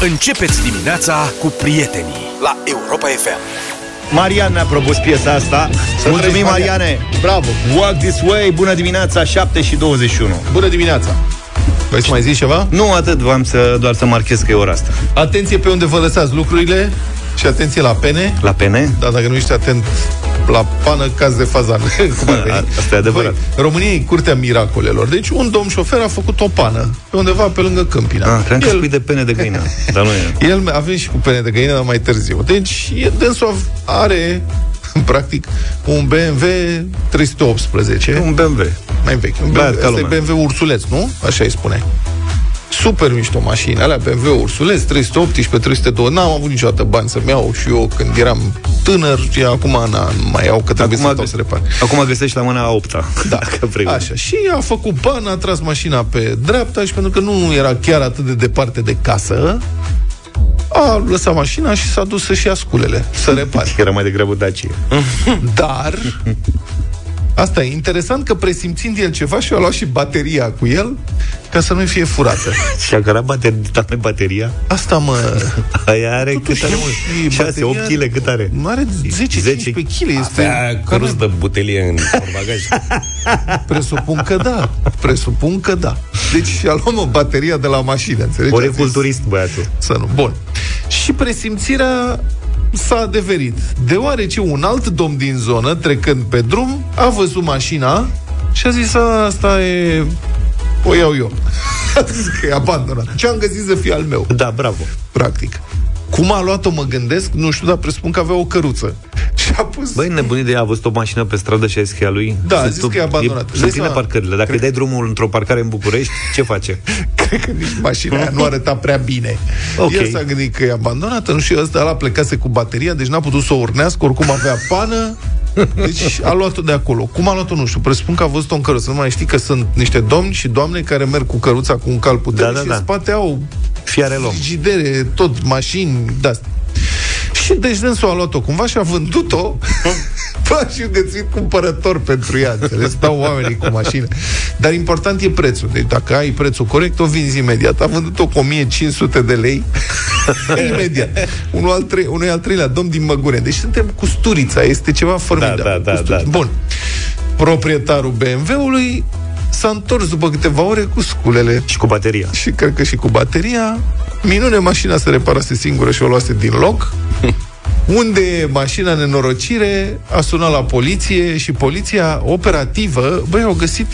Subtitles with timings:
[0.00, 3.38] Începeți dimineața cu prietenii la Europa FM.
[4.14, 5.70] Marian ne-a propus piesa asta.
[5.72, 6.76] Să Mulțumim, trăiești, Marian.
[6.78, 6.98] Mariane.
[7.20, 7.46] Bravo!
[7.76, 10.34] Walk This Way, bună dimineața, 7 și 21.
[10.52, 11.08] Bună dimineața!
[11.88, 12.66] Vrei să mai zici ceva?
[12.70, 14.88] Nu atât, v-am să, doar să marchez că e ora asta.
[15.14, 16.92] Atenție pe unde vă lăsați lucrurile
[17.36, 18.34] și atenție la pene.
[18.40, 18.94] La pene?
[19.00, 19.84] Da, dacă nu ești atent
[20.50, 21.80] la pană, caz de fazan.
[22.24, 22.66] Cum ar veni?
[22.78, 23.32] Asta e adevărat.
[23.32, 25.08] Băi, România e curtea miracolelor.
[25.08, 28.36] Deci un domn șofer a făcut o pană pe undeva pe lângă Câmpina.
[28.36, 30.34] Ah, cream că El- spui de pene de găină, dar nu e.
[30.50, 32.42] El avem și cu pene de găină, dar mai târziu.
[32.42, 34.42] Deci, e- dânsul are,
[35.04, 35.46] practic,
[35.84, 36.46] un BMW
[37.08, 38.20] 318.
[38.24, 38.66] Un BMW.
[39.04, 39.34] mai vechi.
[39.44, 40.18] Un Băiat BMW, ca asta e lumea.
[40.20, 41.10] BMW Ursuleț, nu?
[41.26, 41.82] Așa îi spune.
[42.70, 46.08] Super mișto mașini, alea BMW Ursuleț, 318, 302.
[46.12, 48.38] N-am avut niciodată bani să-mi iau și eu când eram
[48.82, 51.60] tânăr și acum na, nu mai iau, că trebuie să stau să repar.
[51.82, 53.04] acum găsești la mâna a opta.
[53.28, 53.86] Da, Dacă vrei.
[53.86, 54.14] așa.
[54.14, 58.00] Și a făcut bani, a tras mașina pe dreapta și pentru că nu era chiar
[58.00, 59.58] atât de departe de casă,
[60.68, 63.70] a lăsat mașina și s-a dus să-și ia sculele, să repare.
[63.78, 64.68] Era mai degrabă Dacia.
[65.54, 65.94] Dar
[67.36, 70.96] Asta e interesant că presimțind el ceva și a luat și bateria cu el
[71.50, 72.50] ca să nu fie furată.
[72.86, 74.50] Și a cărat bateria, are bateria?
[74.66, 75.42] Asta mă...
[75.86, 77.32] Aia are cât are și mult?
[77.32, 78.50] 6, bateria 8 kg cât are?
[78.64, 80.08] Are 10-15 kg.
[80.20, 82.62] Este Avea cărus de butelie în portbagaj.
[83.66, 84.70] Presupun că da.
[85.00, 85.96] Presupun că da.
[86.32, 88.54] Deci a luat mă bateria de la mașină, înțelegi?
[88.54, 89.66] Ori A zis, culturist băiatul.
[89.78, 90.08] Să nu.
[90.14, 90.32] Bun.
[90.88, 92.20] Și presimțirea
[92.72, 93.58] s-a adeverit.
[93.86, 98.06] Deoarece un alt domn din zonă, trecând pe drum, a văzut mașina
[98.52, 100.04] și a zis, "A, asta e...
[100.84, 101.32] O iau eu.
[101.96, 103.14] A zis că e abandonat.
[103.14, 104.76] Ce am găsit să fie al meu, Da, bravo.
[105.12, 105.60] practic.
[106.10, 108.94] Cum a luat-o, mă gândesc, nu știu, dar presupun că avea o căruță.
[109.46, 109.92] Și a pus...
[109.92, 112.06] Băi, nebunit de ea, a văzut o mașină pe stradă și a zis că e
[112.06, 112.36] a lui?
[112.46, 113.48] Da, a Sunt zis tu- că e abandonat.
[113.48, 114.00] Sunt Dai pline seama.
[114.00, 114.36] parcările.
[114.36, 116.80] Dacă îi dai drumul într-o parcare în București, ce face?
[117.14, 119.38] Cred că nici mașina aia nu arăta prea bine.
[119.78, 119.92] Ok.
[119.92, 123.20] El s-a gândit că e abandonată, nu știu, ăsta ăla plecase cu bateria, deci n-a
[123.20, 125.16] putut să o urnească, oricum avea pană.
[125.74, 127.04] Deci a luat-o de acolo.
[127.04, 127.80] Cum a luat-o, nu știu.
[127.80, 128.90] Presupun că a văzut-o în căruță.
[128.90, 131.98] Nu mai știi că sunt niște domni și doamne care merg cu căruța cu un
[131.98, 132.74] cal puternic Da, da, și da.
[132.74, 133.38] în spate au
[133.86, 134.30] Fiare lom.
[134.30, 136.48] frigidere, tot mașini, de-astea.
[137.44, 139.56] Și deci dânsul a luat-o cumva și a vândut-o
[140.48, 142.90] Bă, și găsit cumpărător pentru ea înțeles?
[142.90, 144.06] Stau oamenii cu mașină
[144.56, 148.38] Dar important e prețul Deci dacă ai prețul corect, o vinzi imediat A vândut-o cu
[148.38, 149.62] 1500 de lei
[150.72, 151.08] Imediat
[151.50, 155.16] unul al trei, Unui al treilea domn din Măgure Deci suntem cu Sturița, este ceva
[155.16, 156.24] formidabil Da, da, da, cu Sturița.
[156.24, 156.30] da.
[156.38, 156.48] Bun
[157.36, 159.04] Proprietarul BMW-ului
[159.50, 162.28] S-a întors după câteva ore cu sculele Și cu bateria.
[162.32, 163.78] și cred că și cu bateria.
[164.22, 166.92] Minune, mașina se reparase singură și o luase din loc.
[167.86, 173.86] Unde e mașina nenorocire a sunat la poliție și poliția operativă, băi, au găsit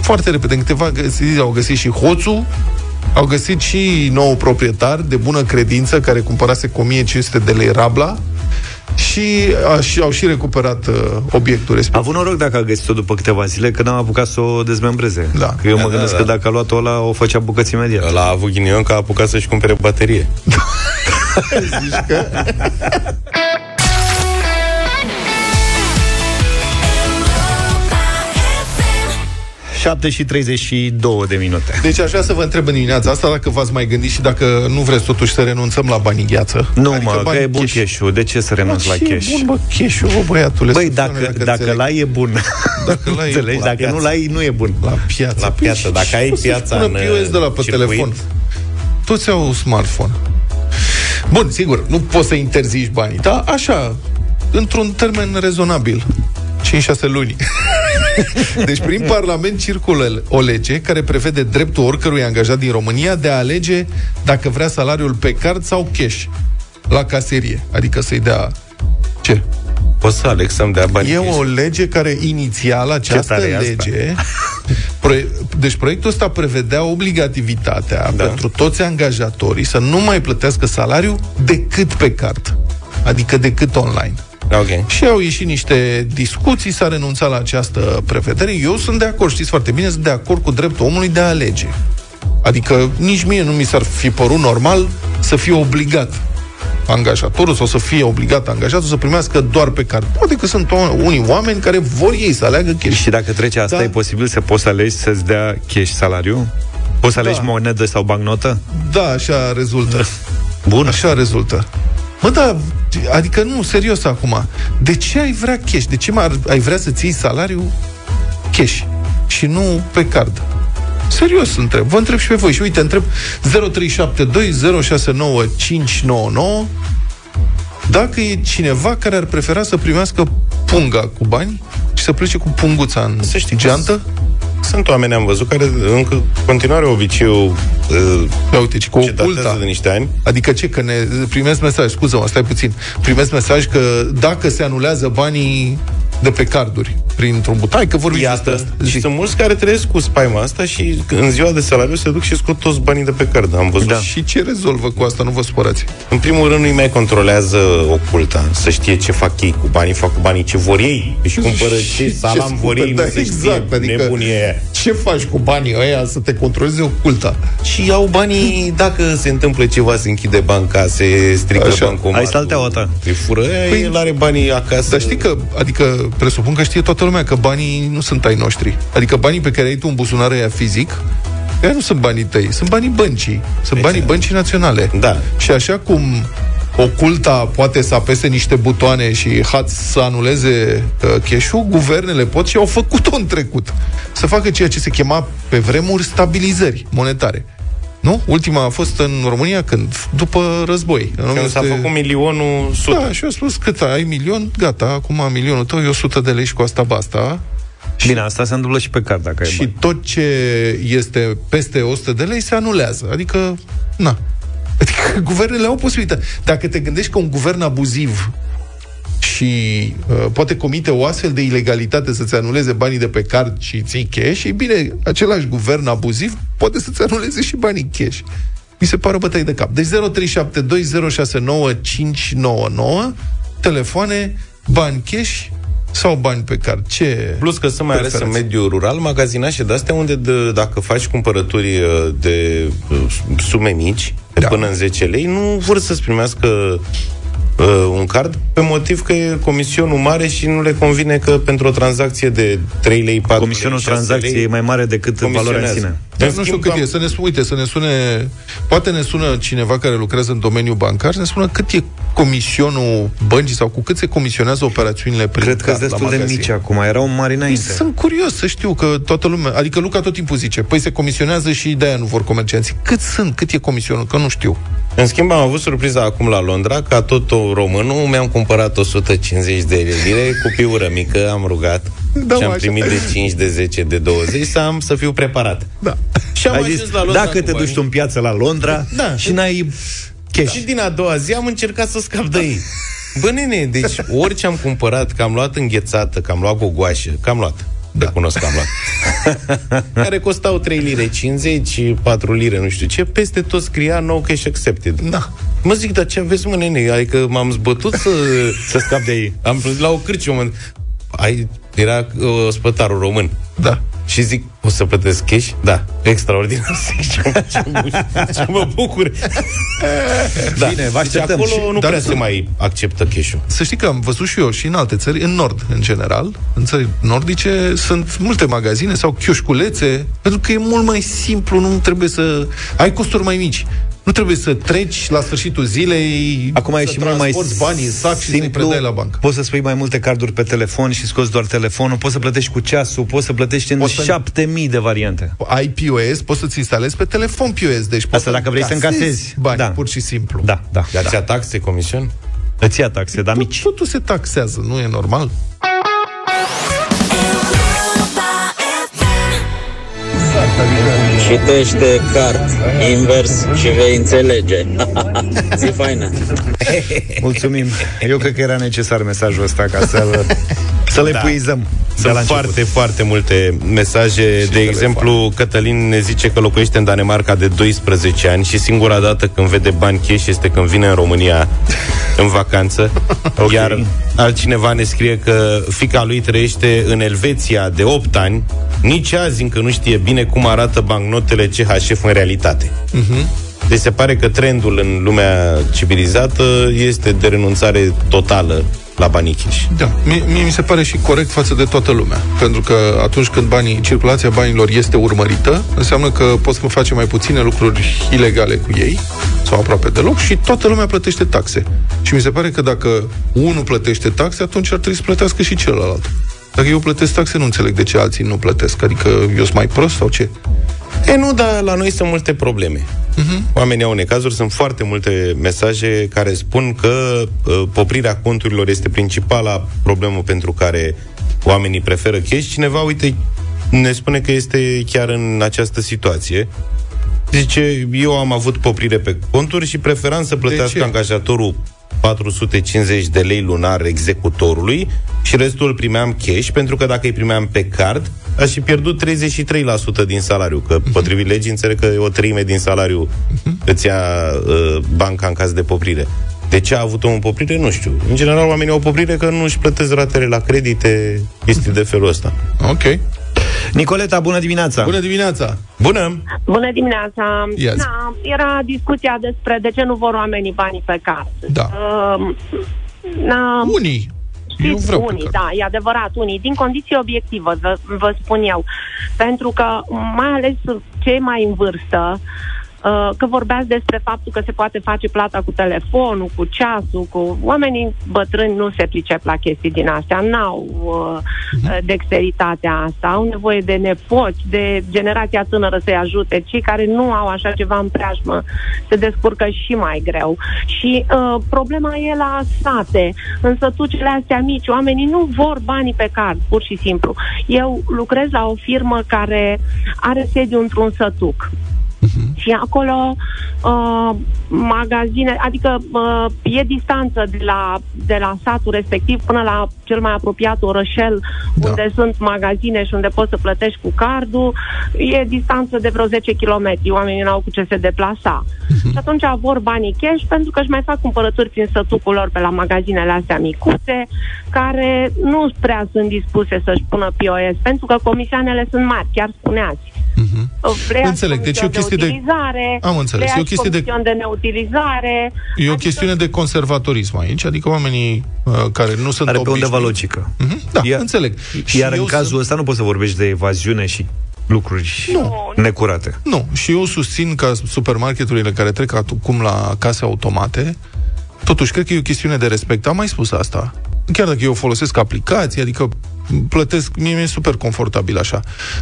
[0.00, 2.44] foarte repede, în câteva zile au găsit și hoțul,
[3.14, 8.16] au găsit și nou proprietar de bună credință care cumpărase cu 1500 de lei rabla
[8.94, 9.22] și,
[9.76, 10.94] a, și au și recuperat uh,
[11.30, 11.94] obiectul A respectiv.
[11.94, 15.30] avut noroc dacă a găsit-o după câteva zile, că n-am apucat să o dezmembreze.
[15.38, 15.54] Da.
[15.62, 16.32] Că eu mă Da, gândesc da, că da.
[16.32, 18.04] dacă a luat-o ăla, o făcea bucăți imediat.
[18.08, 20.28] Ăla a avut ghinion că a apucat să-și cumpere baterie.
[21.82, 22.26] Zici că...
[29.80, 31.78] 7 și 32 de minute.
[31.82, 34.66] Deci aș vrea să vă întreb în dimineața asta dacă v-ați mai gândit și dacă
[34.68, 36.70] nu vreți totuși să renunțăm la banii gheață.
[36.74, 38.12] Nu, Adică mă, că banii e bun cash-ul.
[38.12, 39.26] De ce să renunț la Ce e cash?
[39.30, 40.72] bun, bă, cash-ul, bă, băiatule.
[40.72, 41.76] Băi, spune-ne dacă, dacă înțeleg.
[41.76, 42.42] l-ai e bun.
[42.86, 43.56] Dacă l-ai, e Înțelegi?
[43.58, 43.64] bun.
[43.64, 44.74] Dacă La nu l-ai, nu e bun.
[44.82, 45.36] La piață.
[45.40, 45.78] La Păi piață.
[45.86, 47.86] și Dacă ce ai o să piața spună în, POS de la pe circuit?
[47.88, 48.12] telefon.
[49.04, 50.12] Toți au smartphone.
[51.32, 53.94] Bun, sigur, nu poți să interzici banii, dar așa,
[54.50, 56.04] într-un termen rezonabil.
[56.64, 57.36] 5-6 luni.
[58.64, 63.36] deci prin Parlament circulă o lege care prevede dreptul oricărui angajat din România de a
[63.36, 63.86] alege
[64.24, 66.24] dacă vrea salariul pe card sau cash
[66.88, 67.64] la caserie.
[67.70, 68.50] Adică să-i dea...
[69.20, 69.42] Ce?
[69.98, 71.10] Poți să aleg să-mi dea bani.
[71.10, 71.36] E cash.
[71.36, 73.68] o lege care inițial, această tare e asta.
[73.68, 74.14] lege...
[75.00, 75.28] Proie-
[75.58, 78.24] deci proiectul ăsta prevedea obligativitatea da.
[78.24, 82.58] pentru toți angajatorii să nu mai plătească salariu decât pe card.
[83.04, 84.14] Adică decât online.
[84.52, 84.88] Ok.
[84.90, 88.52] Și au ieșit niște discuții, s-a renunțat la această prevedere.
[88.52, 91.28] Eu sunt de acord, știți foarte bine, sunt de acord cu dreptul omului de a
[91.28, 91.66] alege.
[92.42, 94.88] Adică nici mie nu mi s-ar fi părut normal
[95.20, 96.12] să fie obligat
[96.88, 100.06] angajatorul sau să fie obligat angajatul să primească doar pe card.
[100.18, 102.96] Poate că sunt o- unii oameni care vor ei să aleagă cash.
[102.96, 103.82] Și dacă trece asta, Da.
[103.82, 106.46] e posibil să poți să alegi să-ți dea cash salariu?
[107.00, 107.44] Poți să alegi Da.
[107.44, 108.58] monedă sau bancnotă?
[108.92, 110.06] Da, așa rezultă.
[110.68, 110.86] Bun.
[110.86, 111.66] Așa rezultă.
[112.20, 112.56] Mă, da,
[113.12, 114.46] adică nu, serios acum.
[114.82, 115.84] De ce ai vrea cash?
[115.84, 117.72] De ce mai ai vrea să-ți iei salariul
[118.56, 118.80] cash
[119.26, 120.42] și nu pe card?
[121.08, 121.86] Serios întreb.
[121.86, 122.52] Vă întreb și pe voi.
[122.52, 123.08] Și uite, întreb 0372069599
[127.90, 130.28] dacă e cineva care ar prefera să primească
[130.64, 131.62] punga cu bani
[131.94, 134.00] și să plece cu punguța în Să știi că geantă?
[134.62, 137.46] Sunt oameni, am văzut, care încă continuare obiceiul
[137.90, 139.56] uh, Ia uite, ci cu ce datează oculta.
[139.58, 140.08] de niște ani.
[140.24, 140.92] Adică ce, că ne
[141.28, 143.80] primesc mesaj, scuză-mă, stai puțin, primesc mesaj că
[144.20, 145.78] dacă se anulează banii
[146.22, 148.84] de pe carduri printr-un butai, că vorbim despre Iată, asta.
[148.84, 149.00] și Zic.
[149.00, 152.36] sunt mulți care trăiesc cu spaima asta și în ziua de salariu se duc și
[152.36, 153.56] scot toți banii de pe card.
[153.56, 153.88] Am văzut.
[153.88, 153.98] Da.
[153.98, 155.22] Și ce rezolvă cu asta?
[155.24, 155.84] Nu vă supărați.
[156.10, 157.58] În primul rând, nu-i mai controlează
[157.90, 161.16] oculta, să știe ce fac ei cu banii, fac cu banii ce vor ei.
[161.22, 164.44] Își cumpără ce salam spune, vor ei, da, nu se exact, știe, adică- nebunie e
[164.44, 164.54] aia.
[164.72, 167.36] Ce faci cu banii ăia să te controleze oculta?
[167.62, 171.84] Și iau banii, dacă se întâmplă ceva, se închide banca, se strică Așa.
[171.86, 172.24] bancomatul.
[172.24, 172.88] Ai salteaua ta.
[173.04, 174.90] Îi fură, Păi- păi, el are banii acasă.
[174.90, 178.76] Dar știi că, adică presupun că știe toată lumea că banii nu sunt ai noștri.
[178.94, 181.02] Adică banii pe care ai tu în buzunar ăia fizic,
[181.62, 183.40] ăia nu sunt banii tăi, sunt banii băncii.
[183.62, 184.90] Sunt banii băncii naționale.
[184.98, 185.16] Da.
[185.38, 186.00] Și așa cum
[186.76, 192.56] oculta poate să apese niște butoane și hat să anuleze uh, cash-ul, guvernele pot și
[192.56, 193.74] au făcut-o în trecut.
[194.12, 197.44] Să facă ceea ce se chema pe vremuri stabilizări monetare.
[198.00, 198.20] Nu?
[198.26, 199.94] Ultima a fost în România când?
[200.16, 201.12] După război.
[201.16, 202.98] În Când s-a 1900 făcut milionul sute.
[202.98, 206.44] da, și eu spus cât ai milion, gata, acum milionul tău e 100 de lei
[206.44, 207.40] și cu asta basta.
[208.06, 209.74] Bine, asta se întâmplă și pe card, dacă ai Și bani.
[209.80, 210.20] tot ce
[210.86, 213.08] este peste 100 de lei se anulează.
[213.12, 213.58] Adică,
[213.96, 214.18] na.
[214.80, 216.22] Adică guvernele au posibilitate.
[216.44, 218.30] Dacă te gândești că un guvern abuziv
[219.18, 219.46] și
[220.08, 224.08] uh, poate comite o astfel de ilegalitate să-ți anuleze banii de pe card și ții
[224.10, 228.18] cash, și bine, același guvern abuziv poate să-ți anuleze și banii cash.
[228.80, 229.70] Mi se pare o bătaie de cap.
[229.74, 229.90] Deci 0372069599
[233.60, 234.36] telefoane,
[234.66, 235.46] bani cash
[235.90, 236.86] sau bani pe card.
[236.86, 238.42] Ce Plus că sunt mai ales în preferați?
[238.44, 242.98] mediul rural magazinașe de astea unde de, dacă faci cumpărături uh, de uh,
[243.38, 244.48] sume mici, de Da.
[244.48, 246.80] până în 10 lei, nu vor să-ți primească
[247.58, 247.66] uh,
[247.98, 251.70] un card pe motiv că e comisionul mare și nu le convine că pentru o
[251.70, 255.40] tranzacție de 3 lei, 4 Comisionul lei, 6 tranzacției lei, e mai mare decât valoarea
[255.40, 255.78] în comisionează.
[255.78, 255.98] sine.
[256.16, 256.84] Dar În nu știu schimb, cât am- e.
[256.84, 257.88] Să ne spune, uite, să ne sune...
[258.68, 261.82] Poate ne sună cineva care lucrează în domeniul bancar, să ne spună cât e
[262.12, 266.10] comisionul băncii sau cu cât se comisionează operațiunile prin Cred că card sunt la destul
[266.10, 266.36] de magazin.
[266.38, 267.60] mici acum, erau mari înainte.
[267.60, 271.52] Sunt curios să știu că toată lumea, adică Luca tot timpul zice, păi se comisionează
[271.52, 272.74] și de-aia nu vor comercianții.
[272.82, 273.34] Cât sunt?
[273.36, 274.06] Cât e comisionul?
[274.06, 274.56] Că nu știu.
[274.94, 279.62] În schimb, am avut surpriza acum la Londra, ca tot o românul, mi-am cumpărat 150
[279.62, 279.74] de
[280.04, 282.56] lire cu piură mică, am rugat Da, și am mă, așa.
[282.56, 285.66] primit de 5, de 10, de 20 să am să fiu preparat.
[285.78, 285.96] Da.
[286.32, 287.74] Și am Ai ajuns zis, la Londra dacă cu te duci banii.
[287.74, 289.16] tu în piață la Londra Da.
[289.16, 289.70] și n-ai
[290.32, 290.52] cash.
[290.52, 292.58] Și din a doua zi am încercat să scap de ei.
[293.20, 297.30] Bă, nene, deci orice am cumpărat, că am luat înghețată, că am luat gogoașă, că
[297.30, 297.66] am luat.
[297.98, 298.06] Da.
[298.06, 298.66] Recunosc că am luat.
[300.04, 304.44] care costau 3 lire 50, 4 lire, nu știu ce, peste tot scria no cash
[304.46, 305.00] accepted.
[305.00, 305.28] Da.
[305.62, 306.90] Mă zic, dar ce aveți, mă, nene?
[306.90, 308.10] Adică m-am zbătut să...
[308.70, 309.32] Să scapi de ei.
[309.42, 310.50] Am plătit la o cârciumă.
[311.10, 313.30] Ai, era uh, spătarul român.
[313.60, 313.80] Da.
[314.06, 315.48] Și zic, o să plătesc cash?
[315.60, 316.78] Da, extraordinar.
[316.86, 317.64] Zic, ce, ce,
[318.34, 319.10] ce mă bucur.
[320.58, 320.66] da.
[320.68, 321.34] Bine, vă Deci așteptăm.
[321.40, 323.40] acolo Și- nu dar prea să- se mai acceptă cash-ul.
[323.46, 326.30] Să știi că am văzut și eu și în alte țări, în nord, în general,
[326.54, 331.78] în țări nordice, sunt multe magazine sau chioșculețe, pentru că e mult mai simplu, nu
[331.78, 332.46] trebuie să...
[332.76, 333.66] Ai costuri mai mici.
[334.08, 337.84] Nu trebuie să treci la sfârșitul zilei, Acum e să și mult mai transporti banii
[337.84, 338.60] în sac și să-i simplu.
[338.66, 339.18] predai la bancă.
[339.20, 342.52] Poți să spui mai multe carduri pe telefon și scoți doar telefonul, poți să plătești
[342.52, 345.32] cu ceasul, poți să plătești în Poți să- 7000 de variante.
[345.48, 349.34] Ai POS, poți să-ți instalezi pe telefon POS, deci poți Asta dacă vrei să încasezi.
[349.38, 349.70] bani, Da.
[349.70, 350.42] pur și simplu.
[350.44, 350.84] Da, da.
[350.92, 351.08] Dar da.
[351.08, 352.10] ți-a taxe, comision?
[352.58, 353.62] Îți ia taxe, dar mici.
[353.62, 355.30] Totul se taxează, nu e normal?
[361.28, 362.50] Citește cart
[362.96, 364.66] invers și vei înțelege.
[365.56, 366.10] Zi faină.
[367.20, 367.66] Mulțumim.
[368.08, 370.24] Eu cred că era necesar mesajul ăsta ca să
[370.88, 371.18] să-l Da.
[371.18, 371.66] epuizăm.
[372.02, 372.26] de la Sunt început.
[372.26, 374.48] foarte, foarte multe mesaje.
[374.52, 379.26] de exemplu, Cătălin ne zice că locuiește în Danemarca de 12 ani și singura dată
[379.26, 381.48] când vede bani cash este când vine în România
[382.16, 382.90] în vacanță.
[383.40, 383.52] Ok.
[383.52, 383.84] Iar
[384.16, 388.42] altcineva ne scrie că fica lui trăiește în Elveția de 8 ani,
[388.82, 390.80] nici azi încă nu știe bine cum arată
[391.18, 392.70] bancnotele CHF în realitate.
[393.68, 398.64] Deci se pare că trendul în lumea civilizată este de renunțare totală
[398.96, 399.62] la banii cash.
[399.76, 402.22] Da, mie, mie mi se pare și corect față de toată lumea.
[402.38, 407.40] Pentru că atunci când banii, circulația banilor este urmărită, înseamnă că poți face mai puține
[407.40, 408.98] lucruri ilegale cu ei,
[409.46, 411.62] sau aproape deloc, și toată lumea plătește taxe.
[412.02, 415.56] Și mi se pare că dacă unul plătește taxe, atunci ar trebui să plătească și
[415.56, 416.10] celălalt.
[416.58, 418.82] Dacă eu plătesc taxe, nu înțeleg de ce alții nu plătesc.
[418.82, 420.28] Adică eu sunt mai prost sau ce?
[421.06, 422.78] E nu, dar la noi sunt multe probleme.
[422.78, 423.52] Uh-huh.
[423.52, 429.68] Oamenii au necazuri, sunt foarte multe mesaje care spun că uh, poprirea conturilor este principala
[429.82, 430.94] problemă pentru care
[431.44, 432.48] oamenii preferă cash.
[432.50, 433.14] Cineva, uite,
[433.70, 436.48] ne spune că este chiar în această situație.
[437.32, 441.54] Zice, eu am avut poprire pe conturi și preferam să plătească angajatorul
[442.00, 444.88] 450 de lei lunar executorului
[445.28, 449.04] și restul îl primeam cash, pentru că dacă îi primeam pe card, aș fi pierdut
[449.04, 450.92] 33% din salariu, că uh-huh.
[450.92, 453.64] potrivit legii înțeleg că o treime din salariu uh-huh.
[453.64, 454.00] îți ia
[454.46, 456.06] uh, banca în caz de poprire.
[456.48, 457.58] De ce a avut o împoprire?
[457.58, 457.92] Nu știu.
[458.08, 461.82] În general, oamenii au o poprire că nu își plătesc ratele la credite, este de
[461.82, 462.32] felul ăsta.
[462.70, 462.98] Ok.
[463.72, 464.84] Nicoleta, bună dimineața!
[464.84, 465.56] Bună dimineața!
[465.78, 466.22] Bună!
[466.44, 467.48] Bună dimineața!
[467.56, 467.76] Yes.
[467.76, 471.52] Da, era discuția despre de ce nu vor oamenii banii pe card.
[471.52, 471.70] Da.
[471.72, 472.36] Uh,
[473.26, 474.16] na, Unii.
[474.58, 475.34] Eu Știți, vreau pe unii, card.
[475.34, 478.64] da, e adevărat, unii, din condiții obiectivă, vă, vă spun eu.
[479.16, 479.80] Pentru că,
[480.16, 480.54] mai ales
[480.98, 482.57] cei mai în vârstă, uh,
[483.16, 487.38] că vorbeați despre faptul că se poate face plata cu telefonul, cu ceasul, cu...
[487.42, 491.18] Oamenii bătrâni nu se pricep la chestii din astea, n-au uh,
[491.52, 491.84] Mhm.
[491.84, 496.42] dexteritatea asta, au nevoie de nepoți, de generația tânără să-i ajute.
[496.46, 498.42] Cei care nu au așa ceva în preajmă
[498.88, 500.36] se descurcă și mai greu.
[500.66, 506.08] Și uh, problema e la sate, în sătucele astea mici, oamenii nu vor banii pe
[506.12, 507.14] card, pur și simplu.
[507.46, 509.58] Eu lucrez la o firmă care
[509.96, 511.50] are sediu într-un sătuc.
[512.34, 513.16] Și acolo
[513.64, 514.16] uh,
[514.48, 520.12] magazine, adică uh, e distanță de la, de la satul respectiv până la cel mai
[520.12, 521.20] apropiat orășel
[521.54, 521.68] Da.
[521.68, 524.54] unde sunt magazine și unde poți să plătești cu cardul.
[524.96, 526.78] E distanță de vreo 10 km.
[526.90, 528.44] Oamenii n-au cu ce se deplasa.
[528.90, 532.40] Și atunci vor banii cash pentru că își mai fac cumpărături prin sătucul lor pe
[532.40, 534.06] la magazinele astea micuțe,
[534.50, 539.97] care nu prea sunt dispuse să-și pună POS, pentru că comisioanele sunt mari, chiar spuneați.
[540.88, 543.70] Vrea Înțeleg, deci e o chestie de- utilizare, Am înțeles, vrea e o și chestie
[543.70, 545.32] de- comision de neutilizare.
[545.56, 549.50] E o adică- chestiune de conservatorism aici, adică oamenii uh, care nu sunt Are pe
[549.50, 550.30] undeva obișnuiți- logică.
[550.38, 551.34] Mhm, Da, Ia- înțeleg.
[551.78, 554.06] Iar eu în cazul sunt- ăsta nu poți să vorbești de evaziune și
[554.46, 555.52] lucruri Nu.
[555.56, 556.18] necurate.
[556.24, 560.76] Nu, și eu susțin ca supermarketurile care trec acum la case automate,
[561.44, 562.86] totuși, cred că e o chestiune de respect.
[562.86, 563.72] Am mai spus asta.
[564.12, 565.88] Chiar dacă eu folosesc aplicații, adică
[566.48, 568.40] plătesc, mie mi-e super confortabil așa.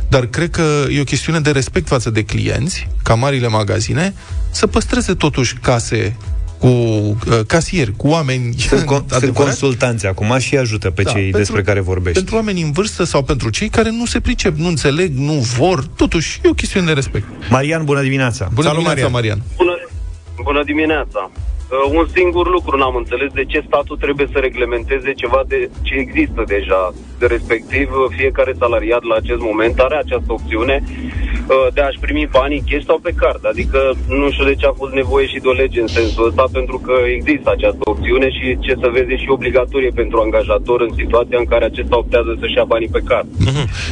[0.08, 4.14] Dar cred că e o chestiune de respect față de clienți, ca marile magazine,
[4.50, 6.16] să păstreze totuși case
[6.58, 9.32] cu uh, casieri, cu oameni Sunt, con- sunt adevărați.
[9.60, 12.18] consultanți acum și ajută pe Da, cei pentru- despre care vorbești.
[12.18, 15.86] Pentru oamenii în vârstă sau pentru cei care nu se pricep, nu înțeleg, nu vor,
[15.96, 17.26] totuși e o chestiune de respect.
[17.50, 18.48] Marian, bună dimineața!
[18.52, 19.42] Bună Salut, dimineața, Marian.
[19.56, 19.56] Marian.
[19.56, 21.30] Bună, bună dimineața!
[21.70, 25.94] Uh, un singur lucru n-am înțeles de ce statul trebuie să reglementeze ceva de ce
[25.94, 26.92] există deja.
[27.18, 32.28] De respectiv, uh, fiecare salariat la acest moment are această opțiune uh, de a-și primi
[32.38, 33.42] banii cash sau pe card.
[33.52, 36.44] Adică nu știu de ce a fost nevoie și de o lege în sensul ăsta,
[36.52, 40.92] pentru că există această opțiune și ce să vezi e și obligatorie pentru angajator în
[41.00, 43.26] situația în care acesta optează să-și ia banii pe card.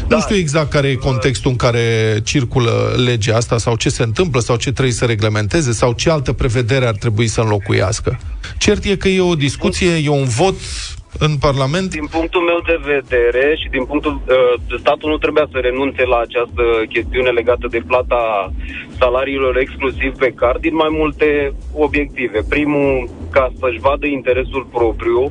[0.08, 1.84] Nu știu exact care e contextul în care
[2.24, 2.72] circulă
[3.08, 6.86] legea asta sau ce se întâmplă sau ce trebuie să reglementeze sau ce altă prevedere
[6.86, 7.62] ar trebui să înlocuiască.
[8.58, 10.56] Cert e că e o discuție, e un vot
[11.18, 11.90] în Parlament.
[11.90, 16.18] Din punctul meu de vedere și din punctul uh, statul nu trebuia să renunțe la
[16.18, 18.52] această chestiune legată de plata
[18.98, 22.40] salariilor exclusiv pe card din mai multe obiective.
[22.48, 25.30] Primul, ca să-și vadă interesul propriu,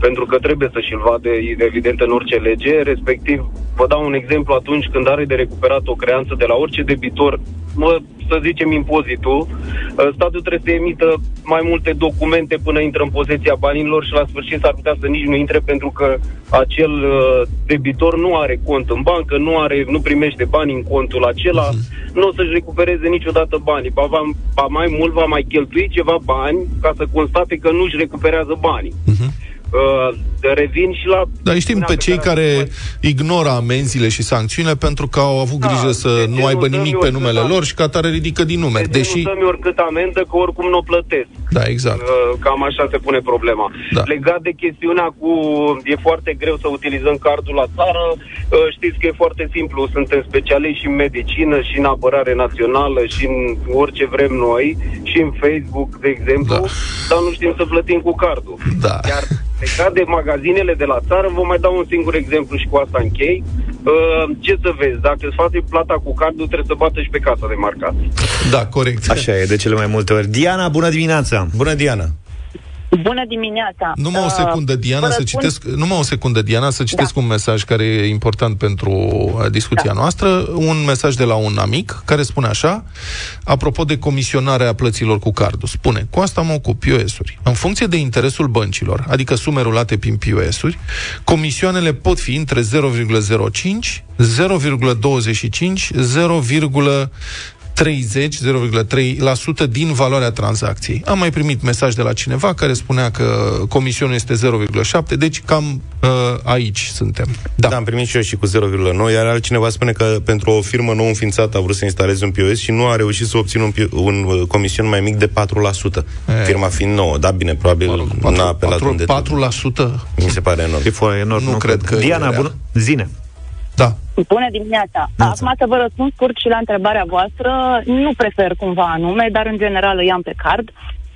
[0.00, 4.54] pentru că trebuie să și-l vadă evident în orice lege, respectiv vă dau un exemplu
[4.54, 7.40] atunci când are de recuperat o creanță de la orice debitor,
[7.76, 11.08] mă, să zicem impozitul, uh, statul trebuie să emită
[11.44, 15.17] mai multe documente până intră în posesia banilor și la sfârșit s-ar putea să nici
[15.26, 16.16] nu intre pentru că
[16.48, 21.24] acel uh, debitor nu are cont în bancă, nu are, nu primește bani în contul
[21.24, 21.68] acela,
[22.14, 23.90] nu o să-și recupereze niciodată banii.
[23.90, 24.20] Ba, va,
[24.54, 28.94] ba mai mult va mai cheltui ceva bani ca să constate că nu-și recuperează banii.
[29.72, 30.18] Uh,
[30.54, 31.22] revin și la...
[31.42, 32.68] Dar îi știm pe cei care
[33.00, 36.66] ignoră amenziile și sancțiunile pentru că au avut Da, grijă să de nu ce aibă
[36.66, 37.48] nu dăm nimic eu pe cât numele am?
[37.48, 38.88] lor și ca atare ridică din numeri.
[38.88, 39.12] Deși...
[39.12, 41.28] Deși, Nu dăm oricât amendă, că oricum nu o plătesc.
[41.50, 42.00] da, exact.
[42.00, 43.66] Uh, Cam așa se pune problema.
[43.92, 44.02] Da.
[44.04, 45.30] Legat de chestiunea cu
[45.84, 49.88] e foarte greu să utilizăm cardul la țară, uh, știți că e foarte simplu.
[49.92, 53.38] Suntem specialiști și în medicină, și în apărare națională, și în
[53.82, 54.66] orice vrem noi,
[55.10, 56.70] și în Facebook, de exemplu, Da.
[57.10, 58.56] dar nu știm să plătim cu cardul.
[58.86, 58.98] Da.
[59.12, 59.24] Iar
[59.60, 62.98] legat de magazinele de la țară, vă mai dau un singur exemplu și cu asta
[63.02, 63.42] închei.
[63.84, 67.18] Uh, ce să vezi, dacă îți faci plata cu cardul, trebuie să bată și pe
[67.18, 67.94] casa de marcat.
[68.50, 69.10] Da, corect.
[69.10, 70.28] Așa e, de cele mai multe ori.
[70.28, 71.46] Diana, bună dimineața!
[71.56, 72.08] Bună, Diana!
[72.90, 73.92] Bună dimineața!
[73.94, 77.16] Numai o Uh, secundă, Diana, vă să răspund- citesc, numai o secundă, Diana, să citesc
[77.16, 80.00] un mesaj care e important pentru uh, discuția Da.
[80.00, 82.84] noastră, un mesaj de la un amic care spune așa,
[83.44, 87.38] apropo de comisionarea plăților cu cardul, spune, cu asta mă ocup, POS-uri.
[87.42, 90.78] În funcție de interesul băncilor, adică sume rulate prin POS-uri,
[91.24, 96.40] comisioanele pot fi între 0,05, 0,25, 0,
[97.78, 98.38] 30,
[99.64, 101.02] 0,3% din valoarea tranzacției.
[101.06, 103.24] Am mai primit mesaj de la cineva care spunea că
[103.68, 106.08] comisionul este 0,7, deci cam uh,
[106.42, 107.26] aici suntem.
[107.54, 107.68] Da.
[107.68, 108.52] da, am primit și eu și cu 0,9,
[109.12, 112.58] iar altcineva spune că pentru o firmă nou înființată a vrut să instaleze un POS
[112.58, 115.30] și nu a reușit să obțină un, pi- un uh, comision mai mic de 4%.
[116.40, 116.44] E.
[116.44, 120.24] Firma fiind nouă, da, bine, probabil Mă rog, n-a apelat 4, unde 4%?
[120.24, 120.82] Mi se pare enorm.
[120.86, 121.44] E foarte enorm.
[121.44, 122.42] Nu cred că e Diana, real.
[122.42, 123.08] bună, zine.
[123.82, 123.88] Da.
[124.34, 125.00] Bună dimineața!
[125.18, 127.50] Acum să vă răspund scurt și la întrebarea voastră.
[127.84, 130.68] Nu prefer cumva anume, dar în general îi am pe card.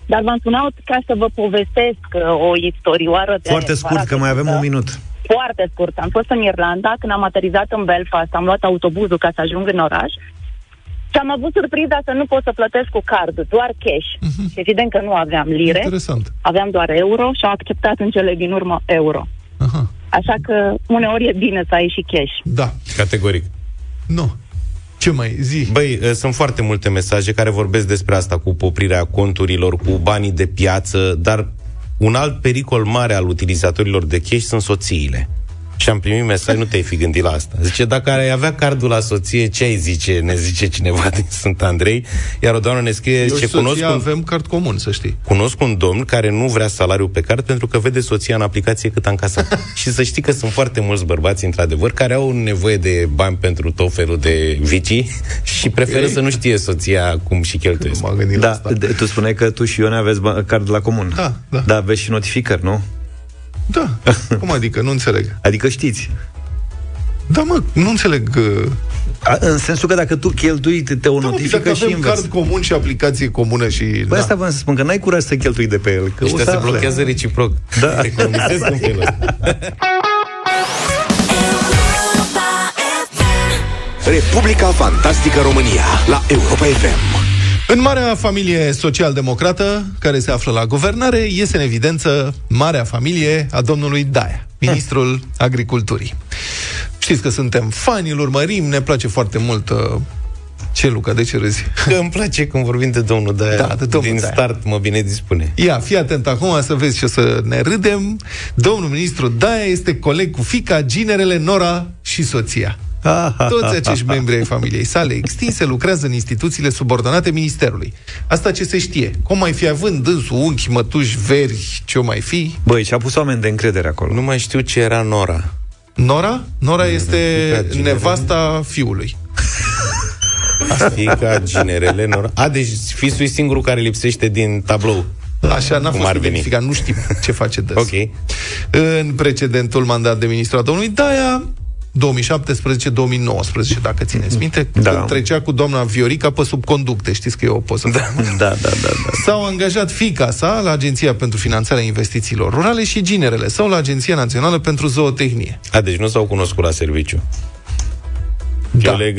[0.07, 4.17] Dar v-am sunat ca să vă povestesc uh, o istorioară de Foarte scurt, vara că
[4.17, 4.65] mai avem trecută.
[4.65, 4.89] un minut.
[5.35, 5.99] Foarte scurt.
[5.99, 9.69] Am fost în Irlanda, când am aterizat în Belfast, am luat autobuzul ca să ajung
[9.73, 10.13] în oraș
[11.13, 14.09] și am avut surpriza să nu pot să plătesc cu card, doar cash.
[14.53, 16.33] Și evident că nu aveam lire, Interesant.
[16.41, 19.23] aveam doar euro și am acceptat în cele din urmă euro.
[20.13, 20.21] Aha.
[20.21, 22.55] Așa că uneori e bine să ai și cash.
[22.55, 22.73] Da.
[22.97, 23.45] Categoric.
[24.07, 24.35] Nu.
[24.99, 25.67] Ce mai zi?
[25.73, 30.33] Băi, uh, sunt foarte multe mesaje care vorbesc despre asta cu poprirea conturilor, cu banii
[30.33, 31.49] de piață, dar
[31.99, 35.29] un alt pericol mare al utilizatorilor de cash sunt soțiile.
[35.83, 37.57] Și am primit mesaj, nu te-ai fi gândit la asta.
[37.63, 41.63] Zice, dacă ai avea cardul la soție, ce ai zice, ne zice cineva din Sunt
[41.63, 42.05] Andrei,
[42.41, 44.91] iar o doamnă ne scrie, Eu zice, și soția cunosc un, avem card comun, să
[44.91, 45.17] știi.
[45.25, 48.91] cunosc un domn care nu vrea salariul pe card pentru că vede soția în aplicație
[48.91, 49.59] cât a încasat.
[49.81, 53.71] și să știi că sunt foarte mulți bărbați, într-adevăr, care au nevoie de bani pentru
[53.73, 55.11] tot felul de vicii
[55.43, 58.03] și preferă să nu știe soția cum și cheltuiesc.
[58.03, 58.73] M-am gândit la Da, asta.
[58.73, 61.13] de- tu spuneai că tu și Ione aveți ba- card la comun.
[61.17, 61.59] Da, da.
[61.67, 62.83] Dar aveți și notificări, nu?
[63.73, 63.91] Da.
[64.41, 64.81] Cum adică?
[64.83, 65.37] Nu înțeleg.
[65.43, 66.11] Adică știți.
[67.27, 68.29] Da, mă, nu înțeleg.
[68.37, 68.65] uh,
[69.25, 71.83] A, în sensul că dacă tu cheltui, te, te o Da, mă, notifică dacă și
[71.85, 72.15] avem invers.
[72.15, 73.85] card comun și aplicație comună și...
[73.85, 74.17] Băi, da.
[74.19, 76.13] asta vreau să spun, că n-ai curaj să cheltui de pe el.
[76.17, 76.71] Că Ăștia o să se afle.
[76.71, 77.53] blochează reciproc.
[77.81, 78.01] Da.
[78.03, 79.37] Economisesc în felul ăsta.
[84.07, 87.12] Republica Fantastică România la Europa FM.
[87.73, 93.61] În marea familie social-democrată care se află la guvernare, iese în evidență marea familie a
[93.61, 96.15] domnului Daia, ministrul agriculturii.
[96.99, 99.77] Știți că suntem fani, îl urmărim, ne place foarte mult uh,
[100.73, 101.65] ce, Luca, de ce râzi?
[101.87, 103.57] Că îmi place când vorbim de domnul Daia.
[103.57, 104.33] Da, de domnul Din Daia.
[104.33, 105.53] start mă bine dispune.
[105.55, 108.19] Ia, fii atent acum să vezi ce o să ne râdem.
[108.55, 112.79] Domnul ministru Daia este coleg cu fica, ginerele Nora și soția.
[113.49, 117.93] Toți acești membri ai familiei sale extinse lucrează în instituțiile subordonate ministerului.
[118.27, 119.11] Asta ce se știe.
[119.23, 122.55] Cum mai fi având dânsul unchi, mătuși, veri, ce o mai fi?
[122.65, 124.15] Băi, și-a pus oameni de încredere acolo.
[124.15, 125.45] Nu mai știu ce era Nora.
[125.95, 126.41] Nora?
[126.59, 127.17] Nora este
[127.49, 127.93] fica ginerele.
[127.93, 129.17] nevasta fiului.
[130.95, 132.31] Fica, ginerele, Nora.
[132.35, 135.05] A, deci fisul e singurul care lipsește din tablou.
[135.55, 136.27] Așa n-a Cum fost ar veni.
[136.27, 137.87] identificat, nu știm ce face dânsul.
[137.93, 138.09] Ok.
[139.01, 141.43] În precedentul mandat de ministru al domnului Daia,
[141.99, 144.91] 2017-2019, dacă țineți minte, Da.
[144.91, 147.89] când trecea cu doamna Viorica pe sub conducte, știți că e o poză.
[147.93, 148.01] Da.
[148.39, 149.11] Da, da, da, da.
[149.25, 154.15] S-au angajat fica sa la Agenția pentru Finanțarea Investițiilor Rurale și ginerele sau la Agenția
[154.15, 155.61] Națională pentru Zootehnie.
[155.73, 157.23] A, deci nu s-au cunoscut la serviciu.
[158.71, 158.91] Da.
[158.91, 159.13] Eu le